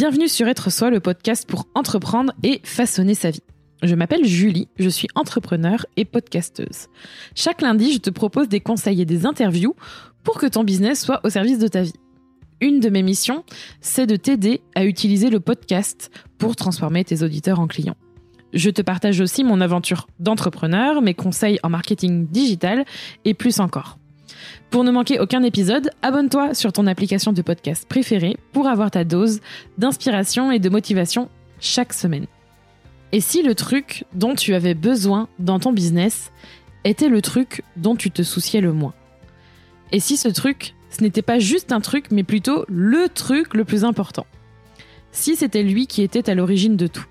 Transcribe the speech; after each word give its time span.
Bienvenue 0.00 0.28
sur 0.28 0.48
Être 0.48 0.70
Soi, 0.70 0.88
le 0.88 0.98
podcast 0.98 1.46
pour 1.46 1.66
entreprendre 1.74 2.32
et 2.42 2.62
façonner 2.64 3.14
sa 3.14 3.30
vie. 3.30 3.42
Je 3.82 3.94
m'appelle 3.94 4.24
Julie, 4.24 4.66
je 4.78 4.88
suis 4.88 5.08
entrepreneur 5.14 5.84
et 5.98 6.06
podcasteuse. 6.06 6.88
Chaque 7.34 7.60
lundi, 7.60 7.92
je 7.92 7.98
te 7.98 8.08
propose 8.08 8.48
des 8.48 8.60
conseils 8.60 9.02
et 9.02 9.04
des 9.04 9.26
interviews 9.26 9.74
pour 10.24 10.38
que 10.38 10.46
ton 10.46 10.64
business 10.64 11.04
soit 11.04 11.20
au 11.22 11.28
service 11.28 11.58
de 11.58 11.68
ta 11.68 11.82
vie. 11.82 11.92
Une 12.62 12.80
de 12.80 12.88
mes 12.88 13.02
missions, 13.02 13.44
c'est 13.82 14.06
de 14.06 14.16
t'aider 14.16 14.62
à 14.74 14.86
utiliser 14.86 15.28
le 15.28 15.38
podcast 15.38 16.10
pour 16.38 16.56
transformer 16.56 17.04
tes 17.04 17.22
auditeurs 17.22 17.60
en 17.60 17.66
clients. 17.66 17.98
Je 18.54 18.70
te 18.70 18.80
partage 18.80 19.20
aussi 19.20 19.44
mon 19.44 19.60
aventure 19.60 20.06
d'entrepreneur, 20.18 21.02
mes 21.02 21.12
conseils 21.12 21.58
en 21.62 21.68
marketing 21.68 22.26
digital 22.26 22.86
et 23.26 23.34
plus 23.34 23.60
encore. 23.60 23.99
Pour 24.70 24.84
ne 24.84 24.90
manquer 24.90 25.18
aucun 25.18 25.42
épisode, 25.42 25.90
abonne-toi 26.02 26.54
sur 26.54 26.72
ton 26.72 26.86
application 26.86 27.32
de 27.32 27.42
podcast 27.42 27.86
préférée 27.88 28.36
pour 28.52 28.68
avoir 28.68 28.90
ta 28.90 29.04
dose 29.04 29.40
d'inspiration 29.78 30.52
et 30.52 30.58
de 30.58 30.68
motivation 30.68 31.28
chaque 31.60 31.92
semaine. 31.92 32.26
Et 33.12 33.20
si 33.20 33.42
le 33.42 33.54
truc 33.54 34.04
dont 34.12 34.34
tu 34.34 34.54
avais 34.54 34.74
besoin 34.74 35.28
dans 35.38 35.58
ton 35.58 35.72
business 35.72 36.30
était 36.84 37.08
le 37.08 37.20
truc 37.20 37.62
dont 37.76 37.96
tu 37.96 38.10
te 38.10 38.22
souciais 38.22 38.60
le 38.60 38.72
moins? 38.72 38.94
Et 39.92 40.00
si 40.00 40.16
ce 40.16 40.28
truc, 40.28 40.74
ce 40.90 41.02
n'était 41.02 41.22
pas 41.22 41.38
juste 41.38 41.72
un 41.72 41.80
truc, 41.80 42.06
mais 42.10 42.22
plutôt 42.22 42.64
le 42.68 43.08
truc 43.08 43.54
le 43.54 43.64
plus 43.64 43.84
important? 43.84 44.26
Si 45.12 45.34
c'était 45.34 45.64
lui 45.64 45.88
qui 45.88 46.02
était 46.02 46.30
à 46.30 46.34
l'origine 46.34 46.76
de 46.76 46.86
tout? 46.86 47.06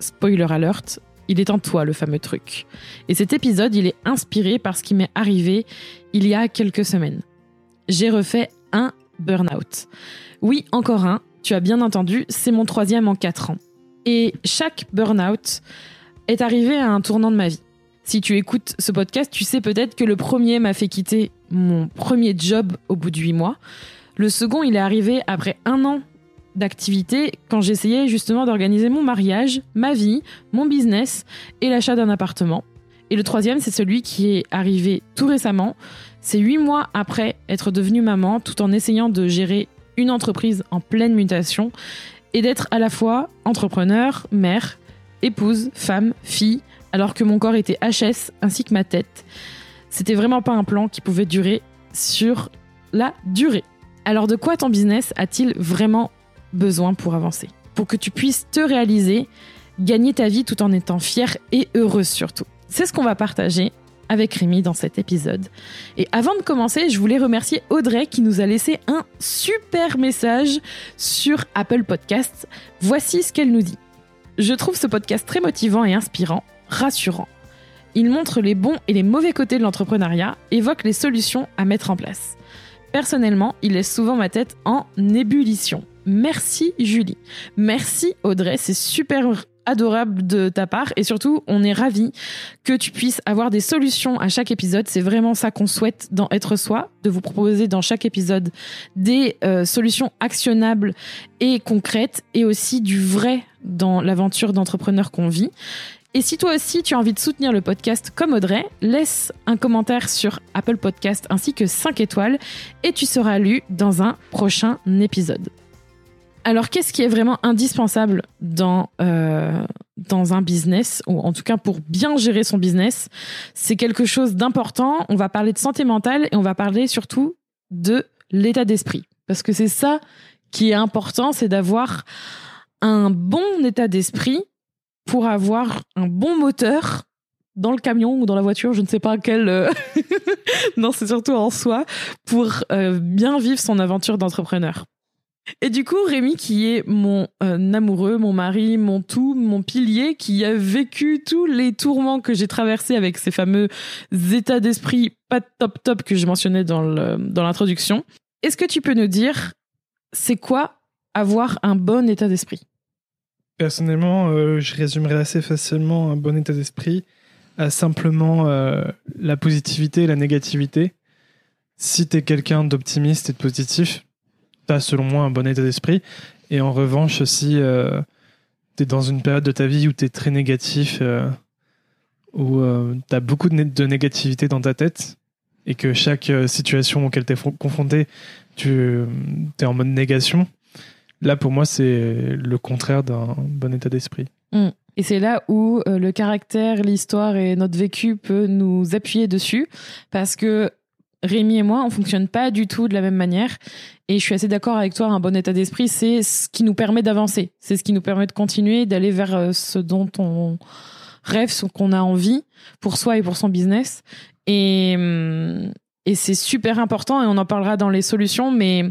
Spoiler 0.00 0.50
alert, 0.50 1.00
il 1.28 1.40
est 1.40 1.50
en 1.50 1.58
toi 1.58 1.84
le 1.84 1.92
fameux 1.92 2.18
truc. 2.18 2.66
Et 3.08 3.14
cet 3.14 3.32
épisode, 3.32 3.74
il 3.74 3.86
est 3.86 3.96
inspiré 4.04 4.58
par 4.58 4.76
ce 4.76 4.82
qui 4.82 4.94
m'est 4.94 5.10
arrivé 5.14 5.66
il 6.12 6.26
y 6.26 6.34
a 6.34 6.48
quelques 6.48 6.84
semaines. 6.84 7.22
J'ai 7.88 8.10
refait 8.10 8.48
un 8.72 8.92
burn-out. 9.18 9.88
Oui, 10.42 10.64
encore 10.72 11.06
un, 11.06 11.20
tu 11.42 11.54
as 11.54 11.60
bien 11.60 11.80
entendu, 11.80 12.24
c'est 12.28 12.52
mon 12.52 12.64
troisième 12.64 13.08
en 13.08 13.14
quatre 13.14 13.50
ans. 13.50 13.58
Et 14.06 14.34
chaque 14.44 14.86
burn-out 14.92 15.60
est 16.28 16.42
arrivé 16.42 16.76
à 16.76 16.90
un 16.90 17.00
tournant 17.00 17.30
de 17.30 17.36
ma 17.36 17.48
vie. 17.48 17.60
Si 18.02 18.20
tu 18.20 18.36
écoutes 18.36 18.74
ce 18.78 18.92
podcast, 18.92 19.30
tu 19.32 19.44
sais 19.44 19.62
peut-être 19.62 19.94
que 19.94 20.04
le 20.04 20.16
premier 20.16 20.58
m'a 20.58 20.74
fait 20.74 20.88
quitter 20.88 21.30
mon 21.50 21.88
premier 21.88 22.34
job 22.36 22.76
au 22.88 22.96
bout 22.96 23.10
de 23.10 23.18
huit 23.18 23.32
mois. 23.32 23.56
Le 24.16 24.28
second, 24.28 24.62
il 24.62 24.76
est 24.76 24.80
arrivé 24.80 25.22
après 25.26 25.56
un 25.64 25.84
an 25.84 26.00
d'activité 26.56 27.32
quand 27.48 27.60
j'essayais 27.60 28.08
justement 28.08 28.46
d'organiser 28.46 28.88
mon 28.88 29.02
mariage, 29.02 29.62
ma 29.74 29.92
vie, 29.92 30.22
mon 30.52 30.66
business 30.66 31.24
et 31.60 31.68
l'achat 31.68 31.96
d'un 31.96 32.08
appartement. 32.08 32.64
Et 33.10 33.16
le 33.16 33.22
troisième, 33.22 33.60
c'est 33.60 33.70
celui 33.70 34.02
qui 34.02 34.36
est 34.36 34.44
arrivé 34.50 35.02
tout 35.14 35.26
récemment. 35.26 35.76
C'est 36.20 36.38
huit 36.38 36.58
mois 36.58 36.88
après 36.94 37.36
être 37.48 37.70
devenue 37.70 38.02
maman, 38.02 38.40
tout 38.40 38.62
en 38.62 38.72
essayant 38.72 39.08
de 39.08 39.28
gérer 39.28 39.68
une 39.96 40.10
entreprise 40.10 40.64
en 40.70 40.80
pleine 40.80 41.14
mutation 41.14 41.70
et 42.32 42.42
d'être 42.42 42.66
à 42.70 42.78
la 42.78 42.90
fois 42.90 43.28
entrepreneur, 43.44 44.26
mère, 44.32 44.78
épouse, 45.22 45.70
femme, 45.74 46.14
fille, 46.22 46.60
alors 46.92 47.14
que 47.14 47.24
mon 47.24 47.38
corps 47.38 47.54
était 47.54 47.78
HS 47.82 48.32
ainsi 48.42 48.64
que 48.64 48.74
ma 48.74 48.84
tête. 48.84 49.24
C'était 49.90 50.14
vraiment 50.14 50.42
pas 50.42 50.52
un 50.52 50.64
plan 50.64 50.88
qui 50.88 51.00
pouvait 51.00 51.26
durer 51.26 51.62
sur 51.92 52.50
la 52.92 53.14
durée. 53.26 53.64
Alors 54.04 54.26
de 54.26 54.36
quoi 54.36 54.56
ton 54.56 54.68
business 54.68 55.12
a-t-il 55.16 55.54
vraiment 55.56 56.10
besoin 56.54 56.94
pour 56.94 57.14
avancer. 57.14 57.48
Pour 57.74 57.86
que 57.86 57.96
tu 57.96 58.10
puisses 58.10 58.46
te 58.50 58.60
réaliser, 58.60 59.28
gagner 59.78 60.14
ta 60.14 60.28
vie 60.28 60.44
tout 60.44 60.62
en 60.62 60.72
étant 60.72 60.98
fière 60.98 61.36
et 61.52 61.68
heureuse 61.74 62.08
surtout. 62.08 62.44
C'est 62.68 62.86
ce 62.86 62.92
qu'on 62.92 63.04
va 63.04 63.14
partager 63.14 63.72
avec 64.08 64.34
Rémi 64.34 64.62
dans 64.62 64.74
cet 64.74 64.98
épisode. 64.98 65.46
Et 65.96 66.08
avant 66.12 66.34
de 66.34 66.42
commencer, 66.42 66.90
je 66.90 66.98
voulais 66.98 67.18
remercier 67.18 67.62
Audrey 67.70 68.06
qui 68.06 68.20
nous 68.20 68.40
a 68.40 68.46
laissé 68.46 68.78
un 68.86 69.04
super 69.18 69.98
message 69.98 70.60
sur 70.96 71.44
Apple 71.54 71.84
Podcasts. 71.84 72.46
Voici 72.80 73.22
ce 73.22 73.32
qu'elle 73.32 73.52
nous 73.52 73.62
dit. 73.62 73.78
Je 74.38 74.54
trouve 74.54 74.76
ce 74.76 74.86
podcast 74.86 75.26
très 75.26 75.40
motivant 75.40 75.84
et 75.84 75.94
inspirant, 75.94 76.44
rassurant. 76.68 77.28
Il 77.94 78.10
montre 78.10 78.40
les 78.40 78.56
bons 78.56 78.76
et 78.88 78.92
les 78.92 79.04
mauvais 79.04 79.32
côtés 79.32 79.58
de 79.58 79.62
l'entrepreneuriat, 79.62 80.36
évoque 80.50 80.82
les 80.82 80.92
solutions 80.92 81.46
à 81.56 81.64
mettre 81.64 81.90
en 81.90 81.96
place. 81.96 82.36
Personnellement, 82.92 83.54
il 83.62 83.74
laisse 83.74 83.92
souvent 83.92 84.16
ma 84.16 84.28
tête 84.28 84.56
en 84.64 84.86
ébullition. 84.98 85.84
Merci 86.06 86.74
Julie. 86.78 87.18
Merci 87.56 88.14
Audrey, 88.22 88.56
c'est 88.56 88.74
super 88.74 89.44
adorable 89.66 90.26
de 90.26 90.48
ta 90.48 90.66
part 90.66 90.92
et 90.96 91.04
surtout 91.04 91.42
on 91.46 91.62
est 91.62 91.72
ravis 91.72 92.12
que 92.64 92.74
tu 92.74 92.90
puisses 92.90 93.20
avoir 93.26 93.50
des 93.50 93.60
solutions 93.60 94.18
à 94.18 94.28
chaque 94.28 94.50
épisode. 94.50 94.88
C'est 94.88 95.00
vraiment 95.00 95.34
ça 95.34 95.50
qu'on 95.50 95.66
souhaite 95.66 96.08
dans 96.12 96.28
Être 96.30 96.56
Soi, 96.56 96.90
de 97.02 97.10
vous 97.10 97.20
proposer 97.20 97.68
dans 97.68 97.80
chaque 97.80 98.04
épisode 98.04 98.50
des 98.96 99.36
euh, 99.44 99.64
solutions 99.64 100.12
actionnables 100.20 100.94
et 101.40 101.60
concrètes 101.60 102.22
et 102.34 102.44
aussi 102.44 102.80
du 102.80 103.00
vrai 103.00 103.42
dans 103.62 104.00
l'aventure 104.00 104.52
d'entrepreneur 104.52 105.10
qu'on 105.10 105.28
vit. 105.28 105.50
Et 106.16 106.22
si 106.22 106.38
toi 106.38 106.54
aussi 106.54 106.82
tu 106.82 106.94
as 106.94 106.98
envie 106.98 107.12
de 107.12 107.18
soutenir 107.18 107.50
le 107.50 107.60
podcast 107.60 108.12
comme 108.14 108.34
Audrey, 108.34 108.64
laisse 108.82 109.32
un 109.46 109.56
commentaire 109.56 110.08
sur 110.08 110.38
Apple 110.52 110.76
Podcast 110.76 111.26
ainsi 111.28 111.54
que 111.54 111.66
5 111.66 112.00
étoiles 112.00 112.38
et 112.84 112.92
tu 112.92 113.04
seras 113.04 113.38
lu 113.38 113.62
dans 113.68 114.02
un 114.02 114.16
prochain 114.30 114.78
épisode. 114.86 115.48
Alors, 116.44 116.68
qu'est-ce 116.68 116.92
qui 116.92 117.02
est 117.02 117.08
vraiment 117.08 117.38
indispensable 117.42 118.22
dans, 118.40 118.90
euh, 119.00 119.66
dans 119.96 120.34
un 120.34 120.42
business, 120.42 121.02
ou 121.06 121.18
en 121.20 121.32
tout 121.32 121.42
cas 121.42 121.56
pour 121.56 121.78
bien 121.88 122.16
gérer 122.16 122.44
son 122.44 122.58
business 122.58 123.08
C'est 123.54 123.76
quelque 123.76 124.04
chose 124.04 124.36
d'important. 124.36 125.06
On 125.08 125.16
va 125.16 125.28
parler 125.30 125.52
de 125.52 125.58
santé 125.58 125.84
mentale 125.84 126.28
et 126.30 126.36
on 126.36 126.42
va 126.42 126.54
parler 126.54 126.86
surtout 126.86 127.34
de 127.70 128.06
l'état 128.30 128.64
d'esprit. 128.64 129.04
Parce 129.26 129.42
que 129.42 129.52
c'est 129.52 129.68
ça 129.68 130.00
qui 130.50 130.70
est 130.70 130.74
important, 130.74 131.32
c'est 131.32 131.48
d'avoir 131.48 132.04
un 132.82 133.10
bon 133.10 133.64
état 133.64 133.88
d'esprit 133.88 134.40
pour 135.06 135.26
avoir 135.26 135.82
un 135.96 136.06
bon 136.06 136.38
moteur 136.38 137.04
dans 137.56 137.70
le 137.70 137.78
camion 137.78 138.20
ou 138.20 138.26
dans 138.26 138.34
la 138.34 138.42
voiture, 138.42 138.72
je 138.72 138.82
ne 138.82 138.86
sais 138.86 139.00
pas 139.00 139.16
quel. 139.16 139.48
Euh, 139.48 139.70
non, 140.76 140.92
c'est 140.92 141.06
surtout 141.06 141.32
en 141.32 141.50
soi 141.50 141.84
pour 142.26 142.64
euh, 142.72 142.98
bien 143.00 143.38
vivre 143.38 143.58
son 143.58 143.78
aventure 143.78 144.18
d'entrepreneur. 144.18 144.84
Et 145.60 145.70
du 145.70 145.84
coup, 145.84 146.02
Rémi, 146.06 146.36
qui 146.36 146.66
est 146.72 146.86
mon 146.86 147.28
euh, 147.42 147.72
amoureux, 147.72 148.16
mon 148.16 148.32
mari, 148.32 148.78
mon 148.78 149.02
tout, 149.02 149.34
mon 149.34 149.62
pilier, 149.62 150.14
qui 150.14 150.44
a 150.44 150.54
vécu 150.54 151.22
tous 151.24 151.46
les 151.46 151.74
tourments 151.74 152.20
que 152.20 152.32
j'ai 152.32 152.48
traversés 152.48 152.96
avec 152.96 153.18
ces 153.18 153.30
fameux 153.30 153.68
états 154.32 154.60
d'esprit 154.60 155.16
pas 155.28 155.40
top 155.40 155.82
top 155.82 156.02
que 156.02 156.16
je 156.16 156.26
mentionnais 156.26 156.64
dans 156.64 156.82
l'introduction, 156.82 158.04
est-ce 158.42 158.56
que 158.56 158.64
tu 158.66 158.80
peux 158.80 158.94
nous 158.94 159.06
dire, 159.06 159.52
c'est 160.12 160.36
quoi 160.36 160.80
avoir 161.14 161.58
un 161.62 161.76
bon 161.76 162.08
état 162.08 162.28
d'esprit? 162.28 162.62
Personnellement, 163.56 164.28
euh, 164.28 164.60
je 164.60 164.74
résumerais 164.74 165.14
assez 165.14 165.40
facilement 165.40 166.10
un 166.10 166.16
bon 166.16 166.36
état 166.36 166.52
d'esprit 166.52 167.04
à 167.56 167.70
simplement 167.70 168.48
euh, 168.48 168.82
la 169.16 169.36
positivité 169.36 170.02
et 170.02 170.06
la 170.06 170.16
négativité. 170.16 170.92
Si 171.76 172.08
tu 172.08 172.16
es 172.16 172.22
quelqu'un 172.22 172.64
d'optimiste 172.64 173.30
et 173.30 173.32
de 173.32 173.38
positif, 173.38 174.04
pas 174.66 174.80
selon 174.80 175.04
moi 175.04 175.22
un 175.22 175.30
bon 175.30 175.46
état 175.46 175.62
d'esprit. 175.62 176.02
Et 176.50 176.60
en 176.60 176.72
revanche, 176.72 177.22
si 177.24 177.58
euh, 177.58 178.00
tu 178.76 178.82
es 178.82 178.86
dans 178.86 179.02
une 179.02 179.22
période 179.22 179.44
de 179.44 179.52
ta 179.52 179.66
vie 179.66 179.88
où 179.88 179.92
tu 179.92 180.04
es 180.04 180.08
très 180.08 180.30
négatif, 180.30 180.98
euh, 181.00 181.28
où 182.32 182.60
euh, 182.60 182.94
tu 183.08 183.14
as 183.14 183.20
beaucoup 183.20 183.48
de, 183.48 183.86
négativité 183.86 184.48
dans 184.48 184.60
ta 184.60 184.74
tête, 184.74 185.16
et 185.66 185.74
que 185.74 185.94
chaque 185.94 186.30
situation 186.46 187.06
auquel 187.06 187.24
tu 187.24 187.32
es 187.32 187.36
confronté, 187.58 188.06
tu 188.54 189.06
es 189.58 189.64
en 189.64 189.72
mode 189.72 189.86
négation, 189.86 190.46
là 191.22 191.36
pour 191.36 191.50
moi 191.50 191.64
c'est 191.64 192.36
le 192.36 192.58
contraire 192.58 193.02
d'un 193.02 193.34
bon 193.38 193.72
état 193.72 193.88
d'esprit. 193.88 194.26
Mmh. 194.52 194.68
Et 194.98 195.02
c'est 195.02 195.18
là 195.20 195.42
où 195.48 195.80
le 195.86 196.12
caractère, 196.12 196.82
l'histoire 196.82 197.36
et 197.36 197.56
notre 197.56 197.78
vécu 197.78 198.16
peut 198.16 198.46
nous 198.46 198.94
appuyer 198.94 199.26
dessus, 199.26 199.68
parce 200.10 200.36
que 200.36 200.70
Rémi 201.24 201.56
et 201.56 201.62
moi, 201.62 201.82
on 201.84 201.90
fonctionne 201.90 202.28
pas 202.28 202.50
du 202.50 202.66
tout 202.66 202.86
de 202.86 202.94
la 202.94 203.00
même 203.00 203.14
manière. 203.14 203.56
Et 204.08 204.18
je 204.18 204.24
suis 204.24 204.34
assez 204.34 204.48
d'accord 204.48 204.76
avec 204.76 204.94
toi, 204.94 205.06
un 205.06 205.20
bon 205.20 205.34
état 205.34 205.52
d'esprit, 205.52 205.88
c'est 205.88 206.22
ce 206.22 206.48
qui 206.48 206.62
nous 206.62 206.74
permet 206.74 207.02
d'avancer. 207.02 207.52
C'est 207.58 207.76
ce 207.76 207.82
qui 207.82 207.92
nous 207.92 208.02
permet 208.02 208.26
de 208.26 208.32
continuer, 208.32 208.84
d'aller 208.84 209.10
vers 209.10 209.34
euh, 209.34 209.52
ce 209.52 209.78
dont 209.78 210.10
on 210.18 210.58
rêve, 211.22 211.50
ce 211.50 211.64
qu'on 211.64 211.92
a 211.92 212.02
envie 212.02 212.44
pour 212.80 212.98
soi 212.98 213.16
et 213.16 213.22
pour 213.22 213.36
son 213.36 213.48
business. 213.48 214.02
Et, 214.46 214.94
hum, 214.96 215.72
et 216.04 216.14
c'est 216.14 216.34
super 216.34 216.78
important 216.78 217.22
et 217.22 217.26
on 217.26 217.38
en 217.38 217.46
parlera 217.46 217.78
dans 217.78 217.88
les 217.88 218.02
solutions, 218.02 218.50
mais 218.50 218.84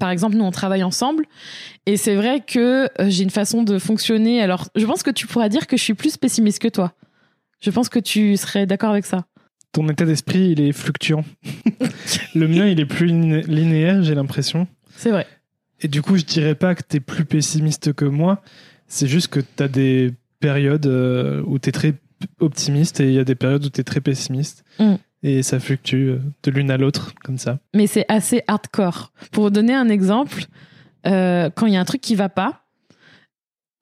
par 0.00 0.10
exemple, 0.10 0.36
nous, 0.36 0.44
on 0.44 0.50
travaille 0.50 0.82
ensemble 0.82 1.24
et 1.86 1.96
c'est 1.96 2.16
vrai 2.16 2.42
que 2.44 2.88
euh, 3.00 3.08
j'ai 3.08 3.22
une 3.22 3.30
façon 3.30 3.62
de 3.62 3.78
fonctionner. 3.78 4.42
Alors, 4.42 4.66
je 4.74 4.84
pense 4.84 5.04
que 5.04 5.10
tu 5.10 5.28
pourras 5.28 5.48
dire 5.48 5.68
que 5.68 5.76
je 5.76 5.82
suis 5.82 5.94
plus 5.94 6.16
pessimiste 6.16 6.60
que 6.60 6.68
toi. 6.68 6.92
Je 7.60 7.70
pense 7.70 7.88
que 7.88 8.00
tu 8.00 8.36
serais 8.36 8.66
d'accord 8.66 8.90
avec 8.90 9.06
ça 9.06 9.24
ton 9.72 9.88
état 9.88 10.04
d'esprit, 10.04 10.50
il 10.50 10.60
est 10.60 10.72
fluctuant. 10.72 11.24
le 12.34 12.48
mien, 12.48 12.66
il 12.66 12.80
est 12.80 12.86
plus 12.86 13.06
linéaire, 13.06 14.02
j'ai 14.02 14.14
l'impression. 14.14 14.66
C'est 14.96 15.10
vrai. 15.10 15.26
Et 15.80 15.88
du 15.88 16.02
coup, 16.02 16.16
je 16.16 16.24
dirais 16.24 16.54
pas 16.54 16.74
que 16.74 16.82
tu 16.88 16.96
es 16.96 17.00
plus 17.00 17.24
pessimiste 17.24 17.92
que 17.92 18.04
moi. 18.04 18.42
C'est 18.86 19.06
juste 19.06 19.28
que 19.28 19.40
tu 19.40 19.62
as 19.62 19.68
des 19.68 20.12
périodes 20.40 20.86
euh, 20.86 21.42
où 21.46 21.58
tu 21.58 21.68
es 21.68 21.72
très 21.72 21.94
optimiste 22.40 23.00
et 23.00 23.08
il 23.08 23.12
y 23.12 23.18
a 23.18 23.24
des 23.24 23.34
périodes 23.34 23.64
où 23.64 23.70
tu 23.70 23.80
es 23.80 23.84
très 23.84 24.00
pessimiste. 24.00 24.64
Mm. 24.78 24.94
Et 25.22 25.42
ça 25.42 25.60
fluctue 25.60 26.10
euh, 26.10 26.20
de 26.42 26.50
l'une 26.50 26.70
à 26.70 26.76
l'autre, 26.76 27.12
comme 27.22 27.38
ça. 27.38 27.58
Mais 27.74 27.86
c'est 27.86 28.04
assez 28.08 28.42
hardcore. 28.46 29.12
Pour 29.32 29.50
donner 29.50 29.74
un 29.74 29.88
exemple, 29.88 30.46
euh, 31.06 31.50
quand 31.54 31.66
il 31.66 31.74
y 31.74 31.76
a 31.76 31.80
un 31.80 31.84
truc 31.84 32.00
qui 32.00 32.14
va 32.14 32.28
pas, 32.28 32.64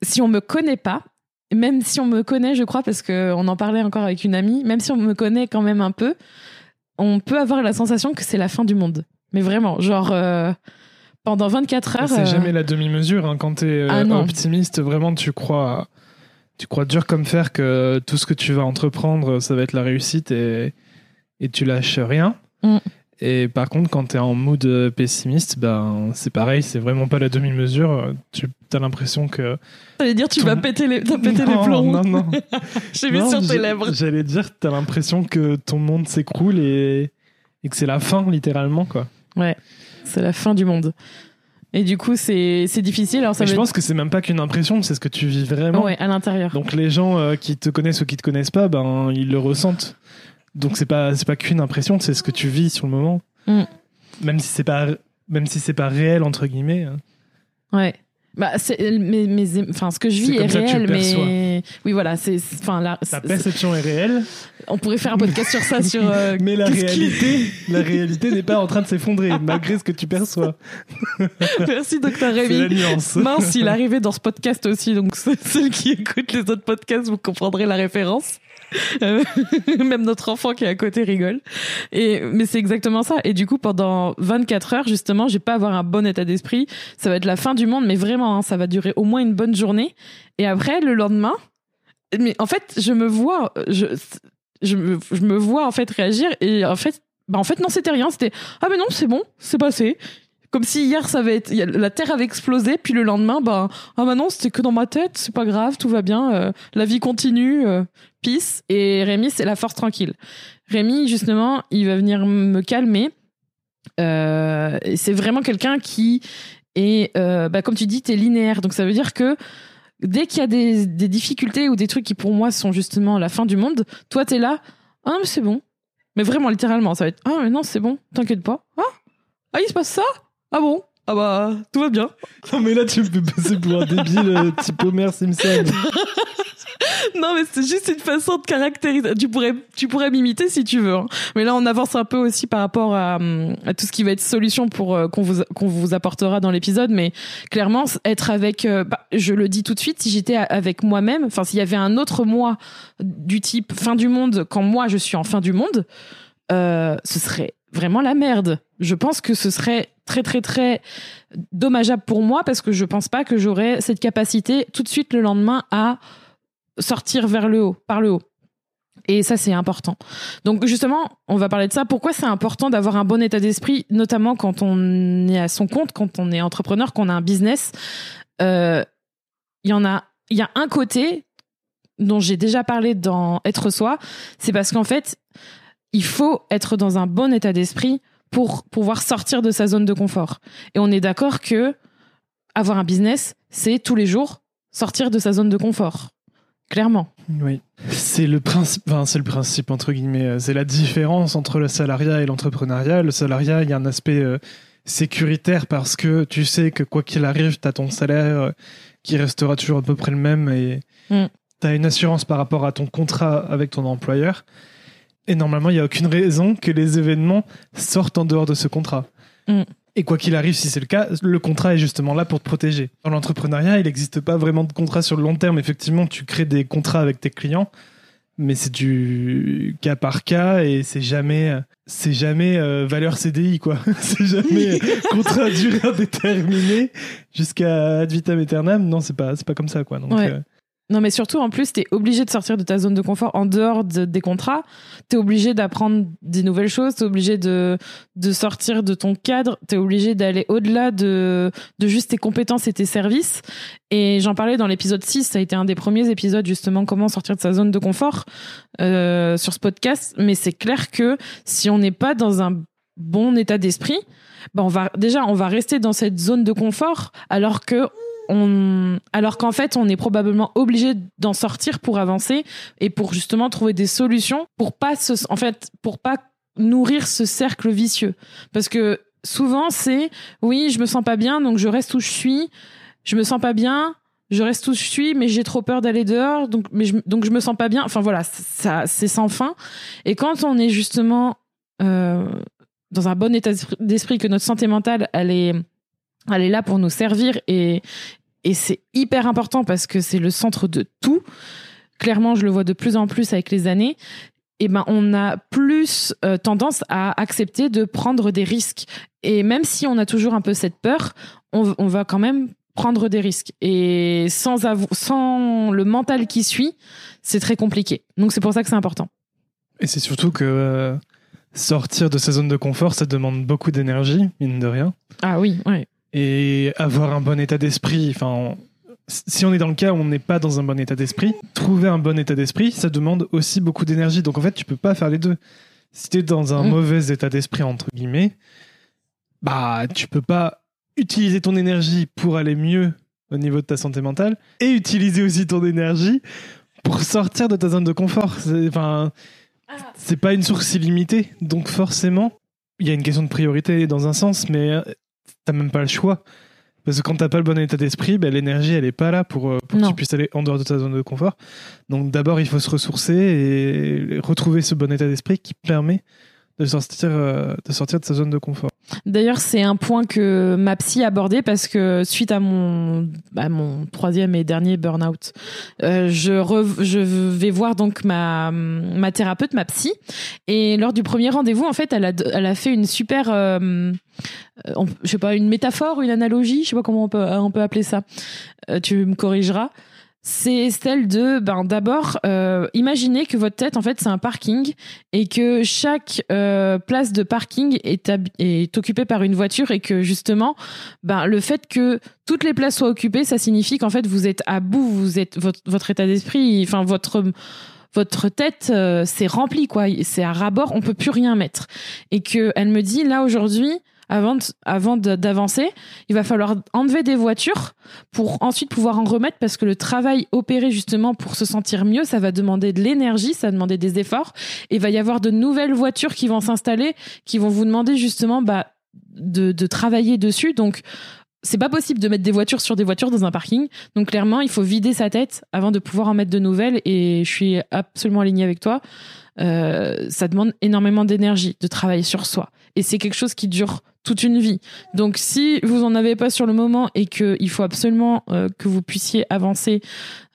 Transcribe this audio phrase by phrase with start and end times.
[0.02, 1.04] si on me connaît pas,
[1.54, 4.64] même si on me connaît, je crois, parce qu'on en parlait encore avec une amie,
[4.64, 6.14] même si on me connaît quand même un peu,
[6.98, 9.04] on peut avoir la sensation que c'est la fin du monde.
[9.32, 10.52] Mais vraiment, genre, euh,
[11.24, 12.08] pendant 24 heures.
[12.08, 13.26] C'est euh, jamais la demi-mesure.
[13.26, 13.36] Hein.
[13.36, 14.20] Quand tu es Ah non.
[14.20, 15.88] optimiste, vraiment, tu crois,
[16.58, 19.72] tu crois dur comme fer que tout ce que tu vas entreprendre, ça va être
[19.72, 20.72] la réussite et,
[21.40, 22.36] et tu lâches rien.
[22.62, 22.78] Mm.
[23.20, 27.08] Et par contre, quand tu es en mood euh, pessimiste, ben, c'est pareil, c'est vraiment
[27.08, 28.12] pas la demi-mesure.
[28.32, 29.56] Tu as l'impression que.
[29.98, 31.92] J'allais dire, tu Ton- vas péter les, t'as pété les Non, plombs.
[31.92, 32.26] Non, non.
[32.92, 33.90] J'ai vu sur tes lèvres.
[33.94, 37.10] J'allais dire, tu as l'impression que ton monde s'écroule et,
[37.64, 38.84] et que c'est la fin, littéralement.
[38.84, 39.06] quoi.
[40.04, 40.92] C'est la fin du monde.
[41.72, 43.20] Et du coup, c'est difficile.
[43.20, 45.08] Alors, ça Et je veut pense que c'est même pas qu'une impression, c'est ce que
[45.08, 45.84] tu vis vraiment.
[45.84, 46.52] Ouais, à l'intérieur.
[46.52, 49.38] Donc les gens euh, qui te connaissent ou qui te connaissent pas, ben ils le
[49.38, 49.96] ressentent.
[50.56, 53.20] Donc c'est pas c'est pas qu'une impression, c'est ce que tu vis sur le moment.
[53.46, 53.62] Mm.
[54.22, 54.88] Même si c'est pas
[55.28, 56.84] même si c'est pas réel entre guillemets.
[56.84, 56.96] hein.
[57.72, 57.94] Ouais.
[58.36, 62.82] Bah, mais, mais, enfin, ce que je vis est, réel, mais oui, voilà, c'est, enfin,
[62.82, 64.24] là, Ta perception est réelle,
[64.68, 66.02] on pourrait faire un podcast sur ça, sur.
[66.04, 69.84] euh, mais la qui- réalité, la réalité n'est pas en train de s'effondrer malgré ce
[69.84, 70.54] que tu perçois.
[71.66, 72.76] Merci, docteur la Rémi.
[73.16, 77.08] Mince, il est arrivé dans ce podcast aussi, donc ceux qui écoutent les autres podcasts,
[77.08, 78.38] vous comprendrez la référence.
[79.02, 79.22] Euh,
[79.78, 81.40] Même notre enfant qui est à côté rigole.
[81.92, 83.16] Et, mais c'est exactement ça.
[83.24, 86.66] Et du coup, pendant 24 heures, justement, je vais pas avoir un bon état d'esprit.
[86.96, 89.20] Ça va être la fin du monde, mais vraiment, hein, ça va durer au moins
[89.20, 89.94] une bonne journée.
[90.38, 91.34] Et après, le lendemain,
[92.18, 94.76] mais en fait, je me vois, je,
[95.36, 96.28] vois en fait réagir.
[96.40, 98.10] Et en fait, bah en fait, non, c'était rien.
[98.10, 98.30] C'était
[98.60, 99.98] ah mais non, c'est bon, c'est passé.
[100.50, 104.14] Comme si hier, ça avait la Terre avait explosé, puis le lendemain, bah, ah bah
[104.14, 107.00] non, c'était que dans ma tête, c'est pas grave, tout va bien, euh, la vie
[107.00, 107.82] continue, euh,
[108.26, 108.62] peace.
[108.68, 110.14] Et Rémi, c'est la force tranquille.
[110.68, 113.10] Rémi, justement, il va venir me calmer.
[114.00, 116.20] Euh, c'est vraiment quelqu'un qui
[116.74, 118.60] est, euh, bah, comme tu dis, t'es linéaire.
[118.60, 119.36] Donc ça veut dire que
[120.00, 123.18] dès qu'il y a des, des difficultés ou des trucs qui pour moi sont justement
[123.18, 124.60] la fin du monde, toi t'es là,
[125.04, 125.62] ah mais c'est bon.
[126.16, 128.64] Mais vraiment, littéralement, ça va être, ah mais non, c'est bon, t'inquiète pas.
[128.76, 128.82] Ah,
[129.52, 130.02] ah, il se passe ça?
[130.50, 130.82] Ah bon?
[131.06, 132.10] Ah bah, tout va bien.
[132.52, 135.64] Non mais là tu me fais passer pour un débile euh, type Homer Simpson.
[137.14, 139.14] non, mais c'est juste une façon de caractériser.
[139.14, 140.94] Tu pourrais, tu pourrais m'imiter si tu veux.
[140.94, 141.06] hein.
[141.34, 143.18] Mais là, on avance un peu aussi par rapport à,
[143.76, 146.90] tout ce qui va être solution pour euh, qu'on vous qu'on vous apportera dans l'épisode.
[146.90, 147.12] Mais
[147.50, 151.24] clairement, être avec, euh, bah, je le dis tout de suite, si j'étais avec moi-même,
[151.24, 152.58] enfin, s'il y avait un autre moi
[153.00, 155.86] du type fin du monde quand moi je suis en fin du monde,
[156.52, 158.60] euh, ce serait vraiment la merde.
[158.80, 160.80] Je pense que ce serait très très très
[161.52, 165.12] dommageable pour moi parce que je pense pas que j'aurais cette capacité tout de suite
[165.12, 165.98] le lendemain à
[166.78, 168.22] sortir vers le haut, par le haut.
[169.08, 169.96] Et ça, c'est important.
[170.44, 171.84] Donc, justement, on va parler de ça.
[171.84, 175.92] Pourquoi c'est important d'avoir un bon état d'esprit, notamment quand on est à son compte,
[175.92, 177.72] quand on est entrepreneur, qu'on a un business?
[178.42, 178.84] Euh,
[179.64, 181.24] Il y en a, il y a un côté
[181.98, 183.98] dont j'ai déjà parlé dans Être soi.
[184.38, 185.16] C'est parce qu'en fait,
[185.92, 188.00] il faut être dans un bon état d'esprit
[188.30, 190.40] pour pouvoir sortir de sa zone de confort.
[190.74, 191.74] Et on est d'accord que
[192.54, 196.10] avoir un business, c'est tous les jours sortir de sa zone de confort.
[196.68, 197.08] Clairement.
[197.40, 197.60] Oui.
[197.88, 201.68] C'est le principe, enfin, c'est le principe entre guillemets, euh, c'est la différence entre le
[201.68, 203.02] salariat et l'entrepreneuriat.
[203.02, 204.38] Le salariat, il y a un aspect euh,
[204.84, 208.50] sécuritaire parce que tu sais que quoi qu'il arrive, tu as ton salaire euh,
[209.02, 211.26] qui restera toujours à peu près le même et Mm.
[211.60, 214.44] tu as une assurance par rapport à ton contrat avec ton employeur.
[215.28, 217.44] Et normalement, il n'y a aucune raison que les événements
[217.76, 219.06] sortent en dehors de ce contrat.
[219.48, 219.62] Mm.
[219.98, 222.44] Et quoi qu'il arrive, si c'est le cas, le contrat est justement là pour te
[222.44, 222.90] protéger.
[223.02, 225.58] Dans l'entrepreneuriat, il n'existe pas vraiment de contrat sur le long terme.
[225.58, 227.70] Effectivement, tu crées des contrats avec tes clients,
[228.36, 233.78] mais c'est du cas par cas et c'est jamais, c'est jamais euh, valeur CDI quoi.
[233.98, 234.78] c'est jamais
[235.10, 236.92] contrat à durée indéterminée
[237.34, 238.86] jusqu'à ad vitam aeternam.
[238.86, 239.98] Non, c'est pas, c'est pas comme ça quoi.
[239.98, 240.30] Donc, Ouais.
[240.30, 240.40] euh,
[240.88, 243.44] Non, mais surtout, en plus, t'es obligé de sortir de ta zone de confort en
[243.44, 244.62] dehors de- des contrats.
[245.08, 246.94] T'es obligé d'apprendre des nouvelles choses.
[246.94, 247.76] T'es obligé de,
[248.14, 249.58] de sortir de ton cadre.
[249.66, 251.50] T'es obligé d'aller au-delà de,
[251.80, 253.42] de juste tes compétences et tes services.
[253.90, 255.24] Et j'en parlais dans l'épisode 6.
[255.24, 258.24] Ça a été un des premiers épisodes, justement, comment sortir de sa zone de confort
[258.80, 260.14] euh, sur ce podcast.
[260.18, 262.62] Mais c'est clair que si on n'est pas dans un
[262.96, 263.98] bon état d'esprit,
[264.54, 267.88] ben on va, déjà, on va rester dans cette zone de confort alors que
[269.12, 272.44] alors qu'en fait, on est probablement obligé d'en sortir pour avancer
[272.80, 274.94] et pour justement trouver des solutions pour pas
[275.28, 276.16] en fait, pour pas
[276.58, 278.14] nourrir ce cercle vicieux.
[278.52, 280.10] Parce que souvent, c'est,
[280.42, 282.50] oui, je me sens pas bien, donc je reste où je suis.
[283.04, 283.94] Je me sens pas bien,
[284.30, 287.24] je reste où je suis, mais j'ai trop peur d'aller dehors, donc, mais je, donc
[287.24, 287.84] je me sens pas bien.
[287.84, 289.54] Enfin voilà, ça, c'est sans fin.
[290.04, 291.36] Et quand on est justement
[291.82, 292.26] euh,
[292.90, 295.52] dans un bon état d'esprit, que notre santé mentale, elle est
[296.32, 297.82] Elle est là pour nous servir et,
[298.44, 301.22] et c'est hyper important parce que c'est le centre de tout.
[301.98, 303.96] Clairement, je le vois de plus en plus avec les années.
[304.58, 308.86] Et ben, on a plus euh, tendance à accepter de prendre des risques.
[309.22, 311.12] Et même si on a toujours un peu cette peur,
[311.52, 313.52] on, on va quand même prendre des risques.
[313.60, 316.74] Et sans, sans le mental qui suit,
[317.22, 318.04] c'est très compliqué.
[318.16, 319.08] Donc c'est pour ça que c'est important.
[319.80, 320.96] Et c'est surtout que euh,
[321.52, 324.94] sortir de sa zone de confort, ça demande beaucoup d'énergie, mine de rien.
[325.22, 325.86] Ah oui, ouais.
[326.18, 328.58] Et avoir un bon état d'esprit, enfin, on-
[329.06, 331.34] si on est dans le cas où on n'est pas dans un bon état d'esprit,
[331.52, 334.22] trouver un bon état d'esprit, ça demande aussi beaucoup d'énergie.
[334.22, 335.36] Donc en fait, tu peux pas faire les deux.
[335.92, 336.70] Si tu es dans un Mm.
[336.70, 338.34] mauvais état d'esprit, entre guillemets,
[339.42, 340.62] bah, tu peux pas
[340.96, 342.92] utiliser ton énergie pour aller mieux
[343.30, 346.22] au niveau de ta santé mentale et utiliser aussi ton énergie
[346.82, 348.36] pour sortir de ta zone de confort.
[348.68, 349.12] Enfin,
[349.96, 351.30] c'est pas une source illimitée.
[351.42, 352.32] Donc forcément,
[352.80, 354.82] il y a une question de priorité dans un sens, mais euh,
[355.46, 356.22] t'as même pas le choix.
[356.84, 359.24] Parce que quand t'as pas le bon état d'esprit, ben, l'énergie elle est pas là
[359.24, 361.36] pour, euh, pour que tu puisses aller en dehors de ta zone de confort.
[361.88, 366.04] Donc d'abord il faut se ressourcer et retrouver ce bon état d'esprit qui permet
[366.60, 368.70] de sortir, euh, de sortir de sa zone de confort.
[369.06, 373.86] D'ailleurs, c'est un point que ma psy abordait parce que suite à mon, à mon
[373.86, 375.32] troisième et dernier burn-out,
[375.84, 379.92] euh, je, rev- je vais voir donc ma, ma thérapeute, ma psy.
[380.48, 383.92] Et lors du premier rendez-vous, en fait, elle a, elle a fait une super, euh,
[384.66, 387.52] euh, je sais pas, une métaphore, une analogie, je sais pas comment on peut, on
[387.52, 388.02] peut appeler ça.
[388.70, 389.70] Euh, tu me corrigeras.
[390.28, 394.74] C'est celle de, ben d'abord, euh, imaginez que votre tête, en fait, c'est un parking
[395.12, 400.02] et que chaque euh, place de parking est, est occupée par une voiture et que
[400.02, 400.56] justement,
[401.04, 404.42] ben, le fait que toutes les places soient occupées, ça signifie qu'en fait vous êtes
[404.46, 407.22] à bout, vous êtes votre, votre état d'esprit, enfin votre
[407.94, 411.68] votre tête euh, c'est rempli quoi, c'est à ras-bord, on peut plus rien mettre.
[412.10, 413.70] Et que elle me dit là aujourd'hui,
[414.08, 415.70] avant avant d'avancer,
[416.08, 417.72] il va falloir enlever des voitures
[418.12, 422.04] pour ensuite pouvoir en remettre parce que le travail opéré justement pour se sentir mieux,
[422.04, 424.32] ça va demander de l'énergie, ça va demander des efforts
[424.70, 426.94] et il va y avoir de nouvelles voitures qui vont s'installer,
[427.24, 428.66] qui vont vous demander justement bah,
[429.16, 430.52] de, de travailler dessus.
[430.52, 430.82] Donc,
[431.46, 433.68] c'est pas possible de mettre des voitures sur des voitures dans un parking.
[433.94, 436.80] Donc, clairement, il faut vider sa tête avant de pouvoir en mettre de nouvelles.
[436.84, 438.80] Et je suis absolument alignée avec toi.
[439.38, 442.50] Euh, ça demande énormément d'énergie de travailler sur soi.
[442.74, 444.60] Et c'est quelque chose qui dure toute une vie.
[444.94, 448.68] Donc, si vous en avez pas sur le moment et qu'il faut absolument euh, que
[448.68, 449.80] vous puissiez avancer